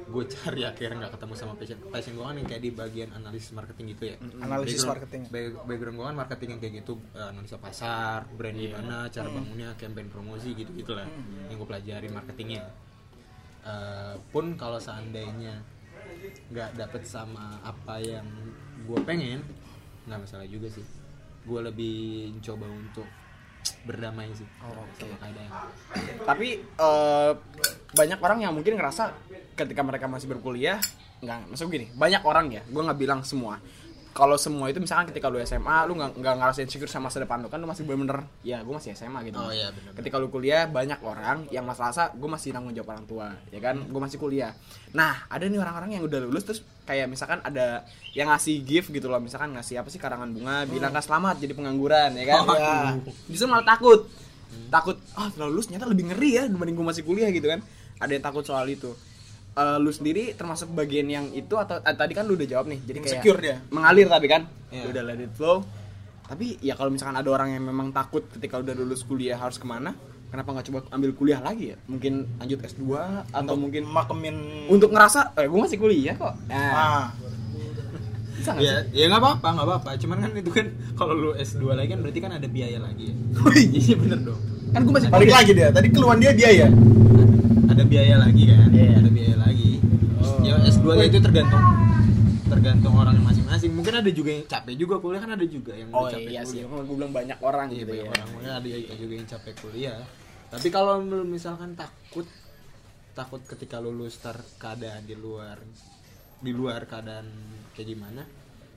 gue 0.08 0.24
cari 0.26 0.64
akhirnya 0.64 1.06
nggak 1.06 1.14
ketemu 1.14 1.34
sama 1.36 1.54
passion 1.54 1.78
passion 1.86 2.14
gue 2.16 2.24
kan 2.24 2.34
yang 2.34 2.48
kayak 2.48 2.64
di 2.64 2.72
bagian 2.72 3.10
analisis 3.12 3.52
marketing 3.52 3.94
gitu 3.94 4.04
ya. 4.10 4.16
Analisis 4.40 4.82
Background- 4.82 4.90
marketing. 4.90 5.22
back- 5.30 5.60
background 5.68 5.96
gue 5.96 6.06
kan 6.08 6.18
marketing 6.18 6.50
yang 6.50 6.62
kayak 6.64 6.74
gitu 6.82 6.94
eh, 7.14 7.28
analisa 7.28 7.58
pasar 7.60 8.20
brand 8.32 8.58
gimana 8.58 8.98
cara 9.12 9.28
bangunnya 9.30 9.70
campaign 9.76 10.08
promosi 10.10 10.50
gitu 10.56 10.72
gitulah 10.74 11.06
yang 11.46 11.58
gue 11.60 11.68
pelajari 11.68 12.08
marketingnya. 12.10 12.64
Eh, 13.62 14.14
pun 14.32 14.56
kalau 14.56 14.80
seandainya 14.80 15.62
nggak 16.50 16.74
dapet 16.74 17.06
sama 17.06 17.60
apa 17.62 18.02
yang 18.02 18.26
gue 18.86 19.00
pengen 19.04 19.44
nggak 20.08 20.20
masalah 20.26 20.48
juga 20.48 20.68
sih. 20.72 20.86
Gue 21.44 21.60
lebih 21.64 21.98
coba 22.44 22.68
untuk 22.70 23.08
berdamai 23.84 24.32
sih. 24.36 24.48
Sama 24.62 25.16
keadaan. 25.20 25.52
Tapi 26.24 26.48
eh, 26.62 27.32
banyak 27.96 28.20
orang 28.22 28.40
yang 28.46 28.54
mungkin 28.54 28.78
ngerasa 28.78 29.12
ketika 29.58 29.82
mereka 29.84 30.08
masih 30.08 30.32
berkuliah 30.32 30.80
nggak 31.20 31.52
maksud 31.52 31.68
gini 31.68 31.92
banyak 32.00 32.24
orang 32.24 32.48
ya 32.48 32.62
gue 32.64 32.80
nggak 32.80 32.96
bilang 33.00 33.22
semua 33.28 33.60
kalau 34.20 34.36
semua 34.36 34.68
itu 34.68 34.84
misalkan 34.84 35.08
ketika 35.08 35.32
lu 35.32 35.40
SMA 35.48 35.88
lu 35.88 35.96
nggak 35.96 36.20
nggak 36.20 36.36
ngerasain 36.44 36.68
insecure 36.68 36.92
sama 36.92 37.08
masa 37.08 37.24
depan 37.24 37.40
lu 37.40 37.48
kan 37.48 37.56
lu 37.64 37.72
masih 37.72 37.88
bener-bener 37.88 38.28
ya 38.44 38.60
gue 38.60 38.74
masih 38.76 38.92
SMA 38.92 39.24
gitu. 39.32 39.40
Oh, 39.40 39.48
iya, 39.48 39.72
bener-bener. 39.72 39.96
ketika 39.96 40.16
lu 40.20 40.28
kuliah 40.28 40.68
banyak 40.68 41.00
orang 41.00 41.48
yang 41.56 41.64
merasa 41.64 42.12
gue 42.12 42.28
masih 42.28 42.52
nanggung 42.52 42.76
jawab 42.76 43.00
orang 43.00 43.06
tua 43.08 43.28
ya 43.48 43.64
kan? 43.64 43.80
Gue 43.88 44.02
masih 44.04 44.20
kuliah. 44.20 44.52
Nah 44.92 45.24
ada 45.32 45.48
nih 45.48 45.56
orang-orang 45.56 45.96
yang 45.96 46.04
udah 46.04 46.20
lulus 46.28 46.44
terus 46.44 46.60
kayak 46.84 47.08
misalkan 47.08 47.40
ada 47.48 47.88
yang 48.12 48.28
ngasih 48.28 48.60
gift 48.68 48.92
gitu 48.92 49.08
loh 49.08 49.24
misalkan 49.24 49.56
ngasih 49.56 49.80
apa 49.80 49.88
sih 49.88 50.02
karangan 50.04 50.28
bunga 50.36 50.68
bilang 50.68 50.92
kan 50.92 51.00
selamat 51.00 51.40
jadi 51.40 51.56
pengangguran 51.56 52.12
ya 52.20 52.26
kan? 52.28 52.40
Oh, 52.44 52.56
ya. 52.60 53.00
justru 53.32 53.48
malah 53.48 53.64
takut. 53.64 54.12
Takut 54.68 55.00
ah 55.16 55.32
setelah 55.32 55.48
lulus 55.48 55.72
ternyata 55.72 55.88
lebih 55.88 56.12
ngeri 56.12 56.30
ya 56.36 56.44
dibanding 56.52 56.76
gue 56.76 56.88
masih 56.92 57.08
kuliah 57.08 57.32
gitu 57.32 57.48
kan? 57.48 57.64
Ada 58.04 58.20
yang 58.20 58.24
takut 58.28 58.44
soal 58.44 58.68
itu 58.68 58.92
Eh, 59.60 59.78
lu 59.84 59.92
sendiri 59.92 60.32
termasuk 60.40 60.72
bagian 60.72 61.12
yang 61.12 61.26
itu 61.36 61.52
atau 61.60 61.84
eh, 61.84 61.92
tadi 61.92 62.16
kan 62.16 62.24
lu 62.24 62.40
udah 62.40 62.48
jawab 62.48 62.72
nih 62.72 62.80
jadi 62.80 62.98
kayak 63.04 63.24
dia. 63.44 63.56
mengalir 63.76 64.08
tapi 64.08 64.32
kan? 64.32 64.48
Iya. 64.72 64.88
udah 64.88 65.04
let 65.04 65.20
it 65.20 65.36
flow. 65.36 65.68
Tapi 66.24 66.64
ya 66.64 66.80
kalau 66.80 66.96
misalkan 66.96 67.20
ada 67.20 67.28
orang 67.28 67.60
yang 67.60 67.68
memang 67.68 67.92
takut 67.92 68.24
ketika 68.32 68.56
udah 68.64 68.72
lulus 68.72 69.04
kuliah 69.04 69.36
harus 69.36 69.60
ke 69.60 69.68
mana 69.68 69.92
kenapa 70.32 70.56
nggak 70.56 70.66
coba 70.72 70.80
ambil 70.96 71.12
kuliah 71.12 71.44
lagi 71.44 71.76
ya? 71.76 71.78
Mungkin 71.92 72.40
lanjut 72.40 72.60
S2 72.72 72.84
atau 73.36 73.56
mungkin 73.60 73.84
makemin 73.84 74.36
untuk 74.72 74.96
ngerasa 74.96 75.36
eh 75.36 75.52
gue 75.52 75.60
masih 75.60 75.76
kuliah 75.76 76.16
kok. 76.16 76.40
Nah, 76.48 76.72
ah. 76.72 77.06
Bisa 78.40 78.56
nggak 78.56 78.64
ya 78.64 78.76
sih? 78.88 78.96
ya 78.96 79.06
nggak 79.12 79.20
apa-apa 79.20 79.48
nggak 79.60 79.68
apa-apa. 79.68 79.90
Cuman 80.00 80.18
kan 80.24 80.32
itu 80.40 80.52
kan 80.56 80.66
kalau 80.96 81.14
lu 81.20 81.30
S2 81.36 81.76
lagi 81.76 81.90
kan 81.92 82.00
berarti 82.00 82.20
kan 82.24 82.32
ada 82.32 82.48
biaya 82.48 82.80
lagi 82.80 83.12
ya. 83.12 83.16
Oh, 83.44 83.52
iya 83.84 83.96
bener 84.00 84.20
dong. 84.24 84.40
kan 84.70 84.86
gue 84.86 84.94
masih 84.94 85.10
balik 85.12 85.34
lagi 85.34 85.52
dia 85.52 85.68
tadi 85.68 85.92
keluhan 85.92 86.24
dia 86.24 86.32
biaya. 86.32 86.72
Ada 86.72 87.39
biaya 87.90 88.16
lagi 88.18 88.44
kan 88.46 88.70
Iya. 88.70 88.94
ada 88.96 89.10
biaya 89.10 89.36
lagi. 89.36 89.72
Oh. 90.20 90.40
ya 90.42 90.54
S2 90.62 90.86
nya 90.94 91.06
itu 91.06 91.20
tergantung 91.20 91.64
tergantung 92.46 92.94
orang 92.96 93.16
masing-masing. 93.20 93.72
Mungkin 93.72 93.94
ada 93.96 94.10
juga 94.10 94.30
yang 94.32 94.46
capek 94.46 94.76
juga 94.76 94.96
kuliah 94.98 95.22
kan 95.22 95.32
ada 95.32 95.46
juga 95.46 95.74
yang 95.74 95.90
oh 95.92 96.06
capek 96.08 96.30
iya 96.30 96.42
sih. 96.44 96.62
kuliah. 96.64 96.84
Gue 96.84 96.96
bilang 96.96 97.14
banyak 97.14 97.40
orang 97.40 97.68
Iya, 97.70 97.78
gitu 97.78 97.92
banyak 97.92 98.06
ya. 98.06 98.12
orang. 98.12 98.28
Mungkin 98.32 98.52
ada 98.52 98.68
juga 98.96 99.14
yang 99.16 99.28
capek 99.28 99.54
kuliah. 99.58 100.00
Tapi 100.50 100.68
kalau 100.70 100.94
lu 101.00 101.22
misalkan 101.24 101.74
takut 101.74 102.26
takut 103.14 103.42
ketika 103.44 103.78
lulus 103.78 104.18
ter 104.18 104.34
keadaan 104.58 105.04
di 105.04 105.14
luar 105.14 105.60
di 106.40 106.52
luar 106.52 106.88
keadaan 106.88 107.28
kayak 107.76 107.88
gimana 107.90 108.24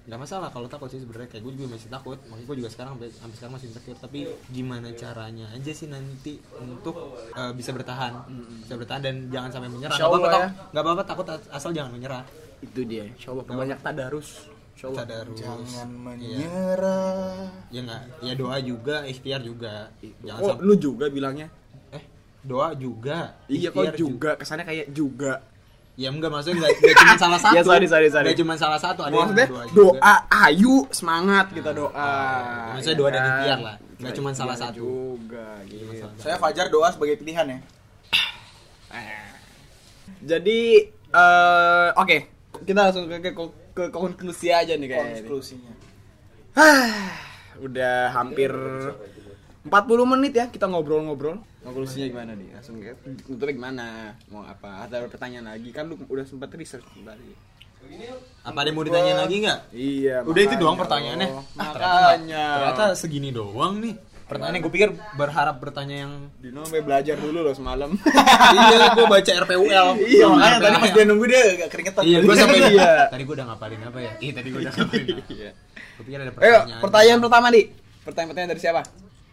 nggak 0.02 0.18
masalah 0.18 0.48
kalau 0.48 0.66
takut 0.66 0.86
sih 0.86 0.98
sebenarnya. 0.98 1.28
Kayak 1.28 1.42
gue 1.42 1.52
juga 1.54 1.68
masih 1.72 1.88
takut. 1.88 2.18
Makanya 2.26 2.44
gue 2.44 2.56
juga 2.58 2.70
sekarang 2.70 2.90
sampai 2.98 3.36
sekarang 3.36 3.54
masih 3.54 3.66
insecure. 3.68 3.98
Tapi 3.98 4.18
gimana 4.48 4.88
caranya 4.92 5.46
aja 5.48 5.70
sih 5.70 5.86
nanti 5.86 6.32
untuk 6.56 6.96
eh, 7.30 7.52
bisa 7.52 7.70
bertahan. 7.70 8.12
Bisa 8.60 8.74
bertahan 8.74 9.00
dan 9.00 9.14
jangan 9.28 9.50
sampai 9.50 9.68
menyerah. 9.68 9.94
Nggak 9.94 10.08
apa-apa 10.08 10.28
tak- 10.28 10.50
nggak 10.68 10.82
apa-apa 10.82 11.02
takut 11.04 11.26
as- 11.28 11.50
asal 11.52 11.70
jangan 11.70 11.92
menyerah. 11.92 12.24
Itu 12.58 12.82
dia. 12.82 13.06
Coba 13.16 13.42
banyak 13.44 13.78
tadarus. 13.78 14.50
Coba 14.72 15.04
Tadarus. 15.04 15.38
Jangan 15.38 15.88
Iya. 16.18 16.42
menyerah. 16.42 17.46
ya 17.68 17.80
nggak. 17.82 18.02
Ya 18.20 18.32
doa 18.34 18.56
juga 18.58 18.96
ikhtiar 19.04 19.40
juga. 19.40 19.86
Jangan 20.20 20.40
oh 20.40 20.48
sampai 20.50 20.64
lu 20.64 20.74
juga 20.76 21.06
bilangnya? 21.06 21.46
Eh 21.90 22.02
doa 22.42 22.74
juga. 22.74 23.38
Iya 23.46 23.70
kok 23.70 23.78
ikhtiar 23.78 23.94
juga. 23.94 24.30
kesannya 24.34 24.64
kayak 24.64 24.86
juga 24.90 25.38
ya 25.94 26.08
enggak 26.08 26.30
maksudnya 26.30 26.56
enggak, 26.58 26.72
enggak 26.74 26.96
cuma 26.96 27.16
salah 27.16 27.38
satu 27.44 27.54
Ya, 27.54 27.62
sorry, 27.62 27.86
sorry, 27.86 28.08
sorry. 28.08 28.26
Nggak 28.26 28.40
cuma 28.40 28.54
salah 28.56 28.78
satu 28.78 29.00
ada 29.02 29.12
maksudnya 29.12 29.44
yang 29.44 29.52
doa 29.52 29.64
juga 29.66 29.76
doa 29.76 30.14
ayu 30.42 30.76
semangat 30.90 31.46
kita 31.50 31.70
doa 31.70 32.12
Maksudnya 32.72 32.90
ya 32.90 32.98
doa 32.98 33.08
dan 33.08 33.20
kan? 33.20 33.28
ikhtiar 33.30 33.58
lah. 33.60 33.76
Nggak 33.94 34.12
cuma 34.14 34.30
salah 34.32 34.56
satu. 34.56 34.76
juga 34.78 35.46
gitu 35.64 35.84
Saya 36.16 36.36
Fajar 36.36 36.66
doa 36.68 36.88
sebagai 36.88 37.16
pilihan 37.16 37.46
ya. 37.46 37.58
jadi 40.22 40.60
eh 41.12 41.88
oke 41.94 42.16
kita 42.62 42.80
langsung 42.80 43.04
ke, 43.06 43.18
ke, 43.22 43.30
ke 43.72 43.84
konklusi 43.90 44.48
aja 44.48 44.74
nih 44.74 44.88
kayak 44.88 45.06
Konklusinya. 45.22 45.72
udah 47.58 47.96
hampir 48.12 48.52
40 49.62 49.70
menit 50.08 50.32
ya 50.32 50.46
kita 50.46 50.66
ngobrol-ngobrol. 50.66 51.38
Konklusinya 51.62 52.06
gimana 52.08 52.32
nih? 52.34 52.50
Langsung 52.52 52.76
ke 52.76 52.90
tutupnya 53.22 53.54
gimana? 53.54 53.86
Mau 54.26 54.42
apa? 54.42 54.84
Ada 54.84 55.06
pertanyaan 55.06 55.46
lagi? 55.48 55.70
Kan 55.70 55.86
lu 55.86 55.94
udah 56.02 56.26
sempat 56.26 56.50
research 56.52 56.82
tadi. 56.98 57.30
Apa 58.42 58.58
ada 58.58 58.68
yang 58.68 58.76
mau 58.76 58.82
ditanya 58.82 59.12
lagi 59.16 59.36
nggak? 59.38 59.60
Iya 59.70 60.16
udah 60.22 60.42
itu 60.42 60.54
doang 60.56 60.74
pertanyaannya. 60.74 61.28
Ah, 61.28 61.42
ternyata, 61.68 61.78
makanya. 61.78 62.44
ternyata 62.56 62.84
segini 62.96 63.30
doang 63.30 63.78
nih. 63.78 63.94
Pertanyaannya 64.22 64.60
gue 64.60 64.72
pikir 64.72 64.88
berharap 65.12 65.60
bertanya 65.60 65.96
yang 66.00 66.12
Dino 66.40 66.64
sampai 66.64 66.80
belajar 66.80 67.14
dulu 67.14 67.42
loh 67.42 67.52
semalam. 67.52 67.90
Iya 68.54 68.86
gue 68.92 69.06
baca 69.06 69.30
RPUL 69.44 69.88
Iya, 70.00 70.24
makanya 70.26 70.58
tadi 70.58 70.76
pas 70.78 70.90
dia 70.90 71.04
nunggu 71.04 71.24
dia 71.26 71.40
agak 71.52 71.68
keringetan. 71.68 72.02
iya 72.02 72.18
gue 72.18 72.34
sampai 72.34 72.58
Iya. 72.64 72.92
tadi 73.06 73.22
gue 73.22 73.34
udah 73.36 73.46
ngapalin 73.46 73.80
apa 73.84 73.98
ya? 74.00 74.12
Iya 74.18 74.32
tadi 74.32 74.48
gue 74.48 74.60
udah 74.62 74.72
ngapalin. 74.74 75.06
Apa. 75.12 75.22
Iya. 75.28 75.50
gue 75.92 76.02
pikir 76.02 76.18
ada 76.18 76.24
Ayo, 76.24 76.34
pertanyaan. 76.34 76.80
pertanyaan 76.80 77.20
pertama 77.20 77.46
nih. 77.50 77.64
Pertanyaan-pertanyaan 78.02 78.50
dari 78.50 78.62
siapa? 78.62 78.80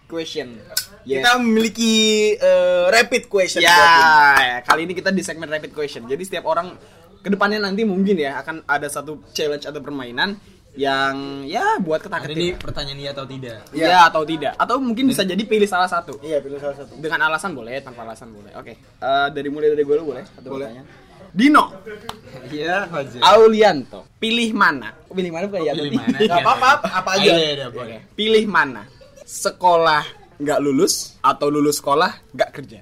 Question. 0.10 0.58
Yes. 1.06 1.22
Kita 1.22 1.38
memiliki 1.38 1.94
eh, 2.34 2.86
rapid 2.90 3.30
question. 3.30 3.62
ya, 3.62 3.78
ini. 3.78 4.66
kali 4.66 4.82
ini 4.90 4.94
kita 4.98 5.14
di 5.14 5.22
segmen 5.22 5.46
rapid 5.46 5.70
question. 5.70 6.10
Jadi 6.10 6.26
setiap 6.26 6.50
orang 6.50 6.74
ke 7.22 7.30
depannya 7.30 7.62
nanti 7.62 7.86
mungkin 7.86 8.18
ya 8.18 8.42
akan 8.42 8.66
ada 8.66 8.90
satu 8.90 9.22
challenge 9.38 9.70
atau 9.70 9.78
permainan 9.86 10.34
yang 10.74 11.44
ya 11.46 11.78
buat 11.82 12.02
Ada 12.02 12.24
ketak 12.24 12.34
ini 12.34 12.56
pertanyaan 12.56 13.00
iya 13.02 13.12
atau 13.12 13.26
tidak 13.26 13.58
Ya 13.74 13.98
atau 14.10 14.22
tidak. 14.26 14.54
Atau 14.58 14.82
mungkin 14.82 15.06
bisa 15.10 15.22
jadi 15.22 15.44
pilih 15.46 15.70
salah 15.70 15.90
satu. 15.90 16.18
Iya, 16.26 16.42
pilih 16.42 16.58
salah 16.58 16.78
satu. 16.78 16.98
Dengan 16.98 17.30
alasan 17.30 17.54
boleh, 17.54 17.78
tanpa 17.86 18.02
alasan 18.02 18.34
boleh. 18.34 18.50
Oke. 18.58 18.82
Eh, 18.82 19.28
dari 19.30 19.50
mulai 19.54 19.70
dari 19.70 19.86
gue 19.86 19.94
dulu 19.94 20.18
boleh? 20.18 20.26
Atau 20.26 20.58
Boleh. 20.58 20.74
pertanyaan? 20.74 21.08
Dino, 21.30 21.70
iya 22.50 22.90
Fajar 22.90 23.22
Aulianto, 23.22 24.02
pilih 24.18 24.50
mana? 24.50 24.98
Pilih 25.14 25.30
mana 25.30 25.46
bukan 25.46 25.62
ya? 25.62 25.78
pilih 25.78 25.94
mana 25.94 26.18
Gak 26.26 26.42
apa-apa, 26.42 26.70
apa 26.90 27.10
aja. 27.22 27.22
Iya, 27.22 27.34
iya, 27.38 27.52
iya, 27.54 27.68
boleh 27.70 28.02
Pilih 28.18 28.50
mana? 28.50 28.90
Sekolah 29.30 30.02
nggak 30.42 30.60
lulus 30.64 31.20
atau 31.22 31.54
lulus 31.54 31.78
sekolah 31.78 32.34
nggak 32.34 32.50
kerja? 32.50 32.80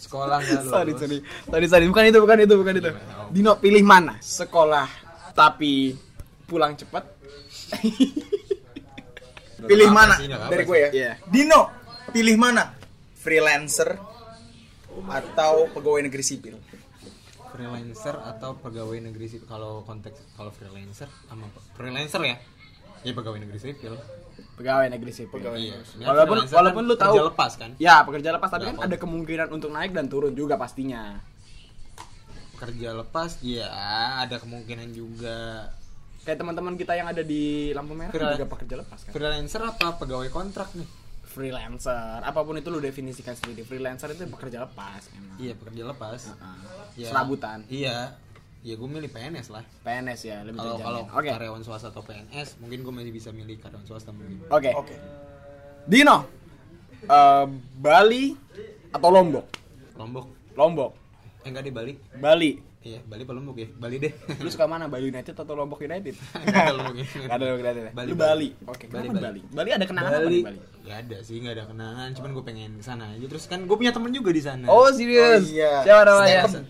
sekolah 0.00 0.40
nggak 0.40 0.62
lulus 0.64 0.72
sorry 0.72 0.92
sorry 0.96 1.18
sorry 1.52 1.66
sorry 1.68 1.84
bukan 1.90 2.08
itu 2.08 2.18
bukan 2.22 2.38
itu 2.40 2.54
bukan 2.56 2.74
itu 2.80 2.90
Gimana? 2.96 3.28
Dino 3.28 3.52
pilih 3.60 3.84
mana 3.84 4.14
sekolah 4.24 4.88
tapi 5.36 5.92
pulang 6.48 6.72
cepat 6.80 7.04
Pilih 9.62 9.94
mana 9.94 10.18
dari 10.50 10.64
gue 10.66 10.78
ya? 10.78 10.90
Iya. 10.90 11.12
Dino, 11.30 11.70
pilih 12.10 12.34
mana? 12.34 12.74
Freelancer 13.14 13.94
atau 15.06 15.70
pegawai 15.70 16.02
negeri 16.02 16.24
sipil? 16.26 16.58
freelancer 17.52 18.16
atau 18.16 18.56
pegawai 18.56 18.96
negeri 18.96 19.28
sipil 19.28 19.44
kalau 19.44 19.84
konteks 19.84 20.24
kalau 20.40 20.48
freelancer 20.56 21.04
sama 21.28 21.44
freelancer 21.76 22.24
ya 22.24 22.36
ya 23.04 23.12
pegawai 23.12 23.44
negeri 23.44 23.60
sipil 23.60 23.92
pegawai 24.62 24.86
negeri 24.86 25.10
sipil. 25.10 25.42
Iya. 25.42 25.76
walaupun 26.06 26.38
walaupun 26.46 26.82
kan 26.86 26.90
lu 26.90 26.94
tahu 26.94 27.14
kerja 27.18 27.24
lepas 27.26 27.52
kan? 27.58 27.70
Ya 27.82 28.06
pekerja 28.06 28.30
lepas 28.30 28.48
tapi 28.48 28.70
Nggak 28.70 28.78
kan 28.78 28.86
ada 28.86 28.96
kemungkinan 28.96 29.48
untuk 29.50 29.74
naik 29.74 29.90
dan 29.90 30.06
turun 30.06 30.32
juga 30.38 30.54
pastinya. 30.54 31.18
Kerja 32.54 32.94
lepas 32.94 33.42
ya 33.42 33.66
ada 34.22 34.38
kemungkinan 34.38 34.94
juga. 34.94 35.66
Kayak 36.22 36.38
teman-teman 36.38 36.78
kita 36.78 36.94
yang 36.94 37.10
ada 37.10 37.26
di 37.26 37.74
lampu 37.74 37.98
merah 37.98 38.14
Free- 38.14 38.38
juga 38.38 38.46
pekerja 38.46 38.74
lepas 38.78 38.98
kan? 39.02 39.10
Freelancer 39.10 39.60
apa? 39.66 39.98
Pegawai 39.98 40.30
kontrak 40.30 40.70
nih. 40.78 40.86
Freelancer. 41.26 42.22
Apa 42.22 42.46
pun 42.46 42.54
itu 42.54 42.70
lu 42.70 42.78
definisikan 42.78 43.34
sendiri. 43.34 43.66
Freelancer 43.66 44.14
itu 44.14 44.30
pekerja 44.30 44.62
lepas 44.62 45.10
memang 45.10 45.34
iya 45.42 45.58
pekerja 45.58 45.82
lepas. 45.90 46.30
Heeh. 46.30 47.02
Ya, 47.02 47.08
serabutan. 47.10 47.58
Iya 47.66 48.14
ya 48.62 48.74
gue 48.78 48.88
milih 48.88 49.10
PNS 49.10 49.50
lah. 49.50 49.66
PNS 49.82 50.20
ya 50.22 50.36
lebih 50.46 50.62
kalau 50.62 50.78
kalau 50.78 51.00
oke. 51.10 51.26
karyawan 51.26 51.62
swasta 51.66 51.90
atau 51.90 52.02
PNS 52.06 52.62
mungkin 52.62 52.86
gue 52.86 52.94
masih 52.94 53.12
bisa 53.12 53.28
milih 53.34 53.58
karyawan 53.58 53.86
swasta 53.86 54.14
mungkin. 54.14 54.38
Oke. 54.46 54.70
Oke. 54.70 54.94
Dino 55.82 56.30
eh, 57.10 57.46
Bali 57.74 58.38
atau 58.94 59.08
Lombok? 59.10 59.46
Lombok. 59.98 60.26
Lombok. 60.54 60.92
Eh 61.42 61.50
enggak 61.50 61.66
di 61.66 61.72
Bali. 61.74 61.92
Bali. 62.14 62.52
Iya 62.82 62.98
Bali 63.06 63.22
apa 63.22 63.34
Lombok 63.34 63.56
ya? 63.58 63.68
Bali 63.74 63.96
deh. 63.98 64.12
Lu 64.38 64.50
suka 64.50 64.70
mana 64.70 64.86
Bali 64.86 65.10
United 65.10 65.34
atau 65.34 65.54
Lombok 65.58 65.82
United? 65.82 66.14
Nggak 66.46 66.62
ada 66.62 66.72
Lombok 66.78 66.96
ya. 67.02 67.06
Gak 67.06 67.34
ada 67.34 67.44
Lombok 67.50 67.62
United 67.66 67.82
ya? 67.82 67.92
Bali, 67.94 68.06
Lu 68.06 68.14
Bali. 68.14 68.30
Bali. 68.30 68.48
Oke 68.70 68.84
Bali, 68.86 69.06
Bali. 69.10 69.22
Bali? 69.22 69.40
Bali 69.50 69.70
ada 69.74 69.84
kenangan 69.90 70.10
apa 70.14 70.22
Bali. 70.22 70.38
di 70.38 70.46
Bali? 70.46 70.58
Gak 70.82 70.98
ada 71.06 71.16
sih, 71.22 71.34
gak 71.42 71.54
ada 71.58 71.64
kenangan. 71.66 72.08
Cuman 72.14 72.30
gue 72.34 72.44
pengen 72.46 72.70
ke 72.78 72.84
sana 72.86 73.04
aja. 73.10 73.26
Terus 73.26 73.44
kan 73.50 73.66
gue 73.66 73.76
punya 73.78 73.90
temen 73.90 74.10
juga 74.14 74.30
di 74.30 74.42
sana. 74.42 74.66
oh 74.70 74.86
serius? 74.94 75.50
Oh, 75.50 75.50
iya. 75.50 75.82
siapa 75.82 76.02
namanya 76.06 76.62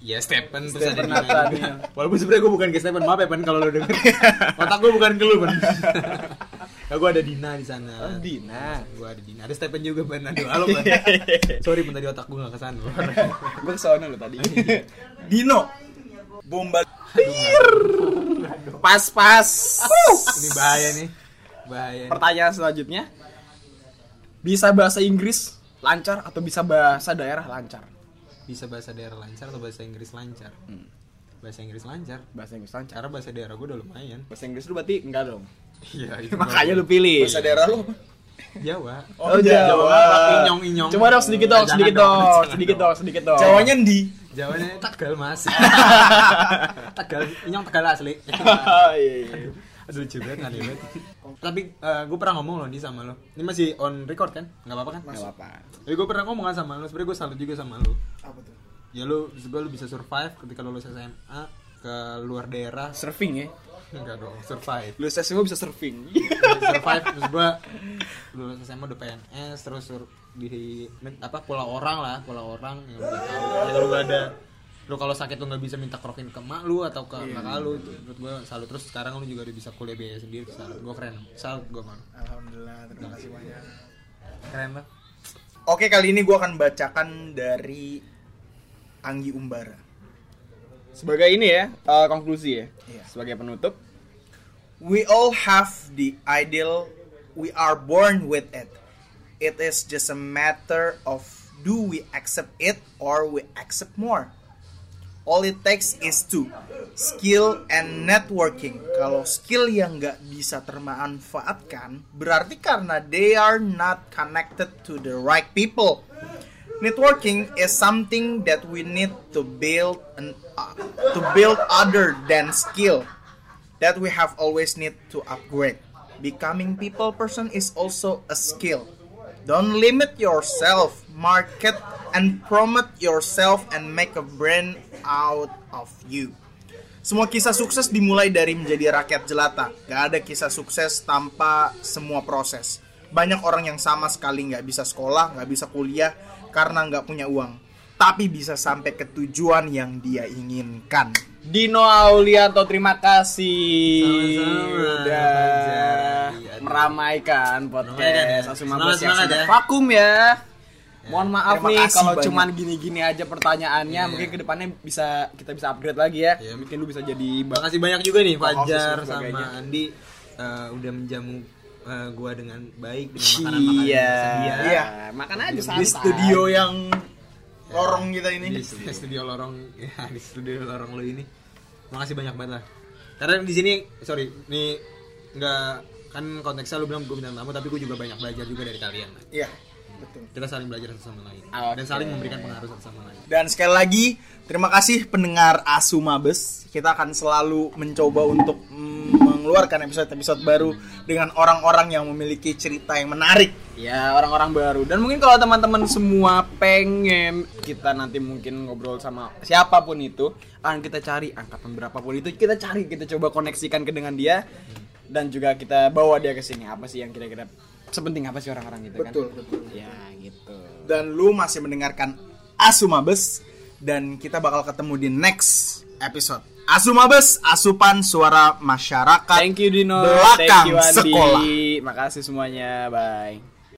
Ya 0.00 0.16
Stephen 0.18 0.64
terus 0.66 0.80
Stephen 0.80 1.06
ada 1.06 1.20
Nathaniel. 1.20 1.48
juga. 1.52 1.92
Walaupun 1.92 2.16
sebenarnya 2.16 2.40
gue 2.40 2.52
bukan 2.56 2.68
ke 2.70 2.78
Stephen, 2.78 3.02
maaf 3.04 3.20
ya 3.20 3.28
Pen 3.28 3.44
kalau 3.44 3.60
lo 3.60 3.68
denger. 3.68 3.90
Otak 4.56 4.78
gue 4.80 4.90
bukan 4.90 5.12
ke 5.14 5.24
lu 5.24 5.36
Pen. 5.38 5.52
Ya 6.88 6.94
gue 6.96 7.08
ada 7.10 7.22
Dina 7.22 7.50
di 7.54 7.62
sana. 7.62 7.92
Oh, 8.00 8.16
Dina. 8.16 8.80
Gue 8.96 9.06
ada 9.06 9.20
Dina. 9.20 9.40
Ada 9.44 9.54
Stephen 9.54 9.84
juga 9.84 10.02
Pen. 10.02 10.24
Aduh, 10.24 10.48
halo 10.48 10.64
Pen. 10.66 10.84
Sorry 11.64 11.84
Pen 11.84 11.92
tadi 11.92 12.08
otak 12.08 12.26
gue 12.26 12.38
gak 12.38 12.48
ke 12.50 12.58
sana. 12.58 12.80
gue 13.60 13.70
ke 13.70 13.78
sana 13.78 14.04
lo 14.06 14.16
tadi 14.16 14.36
Dino, 15.28 15.68
bomba. 16.42 16.80
pas 18.80 19.04
pas 19.10 19.48
Ini 20.32 20.48
bahaya 20.50 20.88
nih. 20.96 21.08
Bahaya. 21.66 22.02
nih. 22.02 22.10
pertanyaan 22.10 22.50
selanjutnya 22.50 23.02
bisa 24.40 24.72
bahasa 24.72 24.98
Inggris 24.98 25.54
lancar 25.78 26.24
atau 26.24 26.40
bisa 26.40 26.64
bahasa 26.64 27.12
daerah 27.12 27.44
lancar 27.44 27.84
Bisa 28.44 28.64
bahasa 28.66 28.90
daerah 28.90 29.16
lancar 29.16 29.48
atau 29.48 29.58
bahasa 29.58 29.80
Inggris 29.80 30.10
lancar? 30.10 30.52
Bahasa 31.40 31.60
Inggris 31.60 31.82
lancar. 31.82 32.20
bahasa 32.30 32.52
Inggris 32.54 32.70
lancar 32.70 32.94
Cara 32.94 33.08
bahasa 33.08 33.30
daerah 33.30 33.54
gue 33.54 33.66
udah 33.66 33.78
lumayan. 33.78 34.20
bahasa 34.28 34.44
Inggris 34.44 34.64
lu 34.64 34.74
berarti 34.74 35.00
enggak 35.00 35.24
dong 35.26 35.44
Iya, 35.90 36.12
itu 36.24 36.36
makanya 36.36 36.72
lu 36.74 36.84
pilih 36.84 37.24
Bahasa 37.24 37.40
daerah 37.40 37.64
lu. 37.66 37.80
Jawa. 38.56 39.04
Oh, 39.16 39.36
Jawa. 39.36 40.00
Inyong-inyong. 40.42 40.90
Coba 40.90 41.12
dong 41.12 41.22
sedikit 41.22 41.48
dong, 41.48 41.64
sedikit 41.64 41.94
dong, 41.94 42.44
sedikit 42.48 42.76
dong. 42.76 42.80
dong, 42.82 42.94
sedikit 42.96 43.22
dong. 43.22 43.40
Jawanya 43.40 43.74
di. 43.80 44.00
Jawanya 44.30 44.78
Tegal 44.78 45.12
mas 45.14 45.42
Tegal, 46.98 47.22
inyong 47.44 47.64
Tegal 47.66 47.84
asli 47.88 48.14
Oh, 48.30 48.92
iya, 48.94 49.14
iya. 49.26 49.50
Aduh 49.90 50.06
lucu 50.06 50.16
banget 50.22 50.38
nggak 50.38 50.52
banget 50.54 50.78
Tapi 51.44 51.60
gue 52.06 52.18
pernah 52.18 52.34
ngomong 52.38 52.56
loh 52.62 52.68
nih 52.70 52.78
sama 52.78 53.02
lo 53.02 53.14
Ini 53.34 53.42
masih 53.42 53.74
on 53.76 54.06
record 54.06 54.30
kan? 54.30 54.46
Gak 54.62 54.70
apa-apa 54.72 54.90
kan? 54.94 55.02
Nggak 55.02 55.18
apa-apa. 55.18 55.48
Tapi 55.82 55.94
gue 55.98 56.06
pernah 56.06 56.24
ngomong 56.24 56.44
kan 56.46 56.54
sama 56.54 56.78
lo 56.78 56.86
Sebenernya 56.86 57.08
gue 57.10 57.18
salut 57.18 57.34
juga 57.36 57.54
sama 57.58 57.82
lo 57.82 57.92
Apa 58.22 58.38
tuh? 58.38 58.54
Ya 58.90 59.02
lo, 59.02 59.26
gue 59.28 59.60
lo 59.60 59.66
bisa 59.66 59.90
survive 59.90 60.32
ketika 60.38 60.62
lulus 60.62 60.86
SMA 60.86 61.42
Ke 61.82 61.94
luar 62.22 62.46
daerah 62.46 62.94
Surfing 62.94 63.34
ya. 63.34 63.48
Enggak 63.90 64.22
dong, 64.22 64.38
survive 64.46 64.94
Lu 64.96 65.10
SMA 65.10 65.42
bisa 65.42 65.58
surfing. 65.58 66.14
survive 66.62 67.04
terus 67.10 67.26
gue 67.26 67.46
lulus 68.38 68.62
SMA 68.62 68.86
udah 68.86 68.98
PNS 68.98 69.58
terus 69.66 69.82
sur 69.82 70.06
di 70.30 70.86
apa 71.18 71.42
pulau 71.42 71.66
orang 71.74 71.98
lah 71.98 72.16
pulau 72.22 72.54
orang 72.54 72.86
yang 72.86 73.02
udah 73.02 73.18
tahu 73.18 73.42
ya 73.50 73.72
lu 73.74 73.86
gak 73.90 74.02
ada 74.06 74.22
lu 74.88 74.94
kalau 74.96 75.14
sakit 75.14 75.36
lu 75.38 75.46
nggak 75.46 75.62
bisa 75.62 75.76
minta 75.76 76.00
krokin 76.00 76.32
ke 76.32 76.40
mak 76.40 76.64
lu 76.64 76.82
atau 76.82 77.04
ke 77.06 77.18
kakak 77.20 77.58
lu 77.62 77.78
itu 77.78 77.90
menurut 78.02 78.18
gue 78.18 78.34
salut 78.48 78.66
terus 78.66 78.88
sekarang 78.88 79.20
lu 79.20 79.26
juga 79.28 79.46
udah 79.46 79.54
bisa 79.54 79.70
kuliah 79.76 79.94
biaya 79.94 80.18
sendiri 80.18 80.46
salut 80.50 80.80
gue 80.80 80.94
keren 80.96 81.14
salut 81.36 81.66
gue 81.70 81.82
man 81.84 82.00
Alhamdulillah, 82.16 82.78
terima 82.90 83.08
kasih 83.14 83.28
banyak. 83.30 83.62
keren 84.50 84.70
lah 84.80 84.86
Oke, 85.68 85.92
kali 85.92 86.16
ini 86.16 86.24
gue 86.24 86.32
akan 86.34 86.56
bacakan 86.56 87.36
dari 87.36 88.00
Anggi 89.04 89.30
Umbara. 89.30 89.76
Sebagai 90.90 91.28
ini 91.30 91.52
ya, 91.52 91.68
eh, 91.68 92.06
konklusi 92.08 92.50
ya. 92.58 92.66
Iya. 92.88 93.04
Sebagai 93.06 93.36
penutup, 93.36 93.76
We 94.80 95.04
all 95.04 95.36
have 95.44 95.92
the 95.92 96.16
ideal. 96.24 96.88
We 97.36 97.52
are 97.52 97.76
born 97.76 98.32
with 98.32 98.48
it. 98.56 98.72
It 99.36 99.60
is 99.60 99.84
just 99.84 100.08
a 100.08 100.16
matter 100.16 100.96
of 101.04 101.28
do 101.60 101.76
we 101.84 102.08
accept 102.16 102.56
it 102.56 102.80
or 102.96 103.28
we 103.28 103.44
accept 103.60 104.00
more. 104.00 104.32
All 105.30 105.46
it 105.46 105.62
takes 105.62 105.94
is 106.02 106.26
two 106.26 106.50
skill 106.98 107.62
and 107.70 108.04
networking. 108.04 108.82
Kalau 108.98 109.22
skill 109.22 109.70
yang 109.70 110.02
nggak 110.02 110.18
bisa 110.26 110.60
termanfaatkan 110.66 112.02
berarti 112.12 112.58
karena 112.58 112.98
they 112.98 113.38
are 113.38 113.62
not 113.62 114.10
connected 114.10 114.68
to 114.82 114.98
the 114.98 115.14
right 115.14 115.46
people. 115.54 116.02
Networking 116.82 117.46
is 117.60 117.70
something 117.70 118.42
that 118.48 118.64
we 118.66 118.82
need 118.82 119.12
to 119.30 119.44
build 119.44 120.00
and 120.16 120.32
uh, 120.56 120.72
to 121.12 121.20
build 121.36 121.60
other 121.68 122.16
than 122.24 122.50
skill 122.56 123.04
that 123.84 124.00
we 124.00 124.08
have 124.08 124.32
always 124.40 124.80
need 124.80 124.96
to 125.12 125.20
upgrade. 125.28 125.76
Becoming 126.24 126.76
people 126.76 127.12
person 127.12 127.52
is 127.52 127.72
also 127.76 128.24
a 128.28 128.36
skill 128.36 128.88
don't 129.44 129.78
limit 129.78 130.16
yourself 130.20 131.04
market 131.14 131.76
and 132.16 132.42
promote 132.48 132.90
yourself 132.98 133.64
and 133.70 133.88
make 133.92 134.16
a 134.16 134.24
brand 134.24 134.76
out 135.04 135.50
of 135.70 135.88
you 136.08 136.34
semua 137.00 137.24
kisah 137.32 137.56
sukses 137.56 137.88
dimulai 137.88 138.28
dari 138.28 138.52
menjadi 138.52 138.92
rakyat 138.92 139.24
jelata. 139.24 139.72
Gak 139.88 140.00
ada 140.12 140.18
kisah 140.20 140.52
sukses 140.52 141.00
tanpa 141.00 141.72
semua 141.80 142.20
proses. 142.20 142.84
Banyak 143.08 143.40
orang 143.40 143.72
yang 143.72 143.80
sama 143.80 144.04
sekali 144.12 144.52
nggak 144.52 144.60
bisa 144.62 144.84
sekolah, 144.84 145.32
nggak 145.32 145.48
bisa 145.48 145.64
kuliah 145.72 146.12
karena 146.52 146.84
nggak 146.84 147.08
punya 147.08 147.24
uang. 147.24 147.56
Tapi 147.96 148.28
bisa 148.28 148.52
sampai 148.52 148.92
ke 149.00 149.08
tujuan 149.16 149.72
yang 149.72 149.96
dia 150.04 150.28
inginkan. 150.28 151.16
Dino 151.40 151.80
Aulianto 151.80 152.62
terima 152.62 153.00
kasih 153.00 154.04
Sama-sama, 154.36 154.76
udah 155.00 155.32
Fajar. 156.30 156.60
meramaikan 156.60 157.58
podcast 157.66 157.96
Meramaikan 157.96 158.26
ya. 158.28 159.08
Yang 159.08 159.16
sudah 159.18 159.38
ya. 159.38 159.46
vakum 159.46 159.84
ya. 159.88 160.14
Mohon 161.02 161.28
maaf 161.32 161.56
Terima 161.56 161.66
nih 161.66 161.78
kasih 161.80 161.96
kalau 161.96 162.12
banyak. 162.12 162.24
cuman 162.28 162.48
gini-gini 162.52 163.00
aja 163.00 163.24
pertanyaannya, 163.24 163.98
Iya. 163.98 164.06
mungkin 164.06 164.28
ke 164.28 164.38
depannya 164.38 164.66
bisa 164.78 165.06
kita 165.32 165.50
bisa 165.52 165.66
upgrade 165.70 165.96
lagi 165.96 166.20
ya. 166.22 166.36
Iya. 166.36 166.54
Mungkin 166.54 166.76
lu 166.76 166.86
bisa 166.86 167.00
jadi 167.00 167.30
bak- 167.42 167.56
Makasih 167.58 167.80
banyak 167.80 168.00
juga 168.02 168.18
nih 168.20 168.36
Fajar 168.36 168.96
sebagainya. 169.00 169.46
sama 169.48 169.58
Andi 169.58 169.84
eh, 170.36 170.66
udah 170.70 170.92
menjamu 170.94 171.34
eh, 171.82 172.08
gua 172.12 172.30
dengan 172.32 172.60
baik 172.76 173.06
dengan 173.10 173.28
makanan-makanan 173.40 173.82
Iya. 173.82 173.96
yang 173.96 174.12
tersedia. 174.12 174.54
Iya. 174.62 174.84
Makan 175.10 175.38
aja 175.40 175.50
Di 175.50 175.62
santai. 175.64 175.88
studio 175.88 176.40
yang 176.46 176.72
lorong 177.70 178.04
kita 178.10 178.28
ini. 178.34 178.48
di 178.50 178.64
studio, 178.66 178.90
studio 178.92 179.20
lorong. 179.24 179.54
Ya 179.80 180.06
di 180.10 180.20
studio 180.20 180.62
lorong 180.66 180.90
lo 180.98 181.02
ini. 181.02 181.22
Makasih 181.94 182.14
banyak 182.18 182.34
banget 182.36 182.52
lah. 182.58 182.62
Karena 183.18 183.34
di 183.44 183.54
sini 183.54 183.72
sorry 184.02 184.26
ini 184.50 184.78
nggak 185.36 185.64
kan 186.10 186.24
konteksnya 186.42 186.82
lu 186.82 186.90
bilang 186.90 187.06
gue 187.06 187.14
bintang 187.14 187.38
tamu 187.38 187.54
tapi 187.54 187.70
gue 187.70 187.80
juga 187.86 187.94
banyak 187.94 188.18
belajar 188.18 188.44
juga 188.46 188.62
dari 188.66 188.78
kalian. 188.82 189.10
Iya, 189.30 189.48
betul. 190.00 190.22
kita 190.32 190.46
saling 190.48 190.66
belajar 190.66 190.88
satu 190.96 191.12
sama 191.12 191.22
lain 191.28 191.42
Oke. 191.44 191.74
dan 191.76 191.84
saling 191.84 192.08
memberikan 192.08 192.38
pengaruh 192.40 192.68
satu 192.72 192.82
sama 192.88 193.00
lain 193.06 193.20
Dan 193.30 193.44
sekali 193.46 193.72
lagi 193.72 194.04
terima 194.50 194.66
kasih 194.74 195.06
pendengar 195.06 195.62
Asu 195.62 196.02
Mabes. 196.02 196.66
Kita 196.74 196.98
akan 196.98 197.14
selalu 197.14 197.70
mencoba 197.78 198.26
untuk 198.26 198.58
mm, 198.66 199.22
mengeluarkan 199.22 199.86
episode-episode 199.86 200.42
baru 200.42 200.70
dengan 201.06 201.30
orang-orang 201.38 201.94
yang 201.94 202.06
memiliki 202.10 202.58
cerita 202.58 202.98
yang 202.98 203.14
menarik. 203.14 203.54
Ya 203.78 204.18
orang-orang 204.18 204.50
baru 204.50 204.82
dan 204.82 204.98
mungkin 204.98 205.22
kalau 205.22 205.38
teman-teman 205.38 205.86
semua 205.86 206.42
pengen 206.58 207.46
kita 207.62 207.94
nanti 207.94 208.18
mungkin 208.18 208.66
ngobrol 208.66 208.98
sama 208.98 209.30
siapa 209.40 209.80
pun 209.86 209.96
itu 210.02 210.34
akan 210.60 210.84
kita 210.84 211.00
cari 211.00 211.32
angkatan 211.32 211.72
berapapun 211.72 212.20
itu 212.20 212.28
kita 212.36 212.60
cari 212.60 212.84
kita 212.84 213.08
coba 213.16 213.32
koneksikan 213.32 213.80
ke 213.86 213.94
dengan 213.94 214.12
dia 214.12 214.44
dan 215.10 215.32
juga 215.32 215.56
kita 215.56 215.88
bawa 215.90 216.22
dia 216.22 216.36
ke 216.36 216.44
sini 216.44 216.68
apa 216.68 216.84
sih 216.86 217.00
yang 217.00 217.10
kira-kira 217.10 217.50
sepenting 217.90 218.24
apa 218.24 218.38
sih 218.38 218.48
orang-orang 218.48 218.86
gitu 218.86 218.96
Betul, 218.98 219.26
kan 219.28 219.36
betul. 219.36 219.60
ya 219.70 219.90
gitu 220.16 220.54
Dan 220.84 221.12
lu 221.12 221.30
masih 221.30 221.60
mendengarkan 221.60 222.18
Asu 222.54 222.84
Mabes 222.84 223.40
dan 223.78 224.16
kita 224.16 224.36
bakal 224.36 224.60
ketemu 224.60 224.94
di 224.96 225.08
next 225.08 225.82
episode. 225.98 226.44
Asu 226.66 226.92
Mabes, 226.92 227.40
asupan 227.42 227.98
suara 228.00 228.54
masyarakat. 228.58 229.26
thank 229.32 229.58
you 229.58 229.68
Dino 229.68 230.00
Belakang 230.00 230.38
thank 230.38 230.68
you 230.68 230.76
Andi 230.76 231.10
sekolah. 231.10 231.42
makasih 231.82 232.22
semuanya 232.22 232.86
bye 232.86 233.49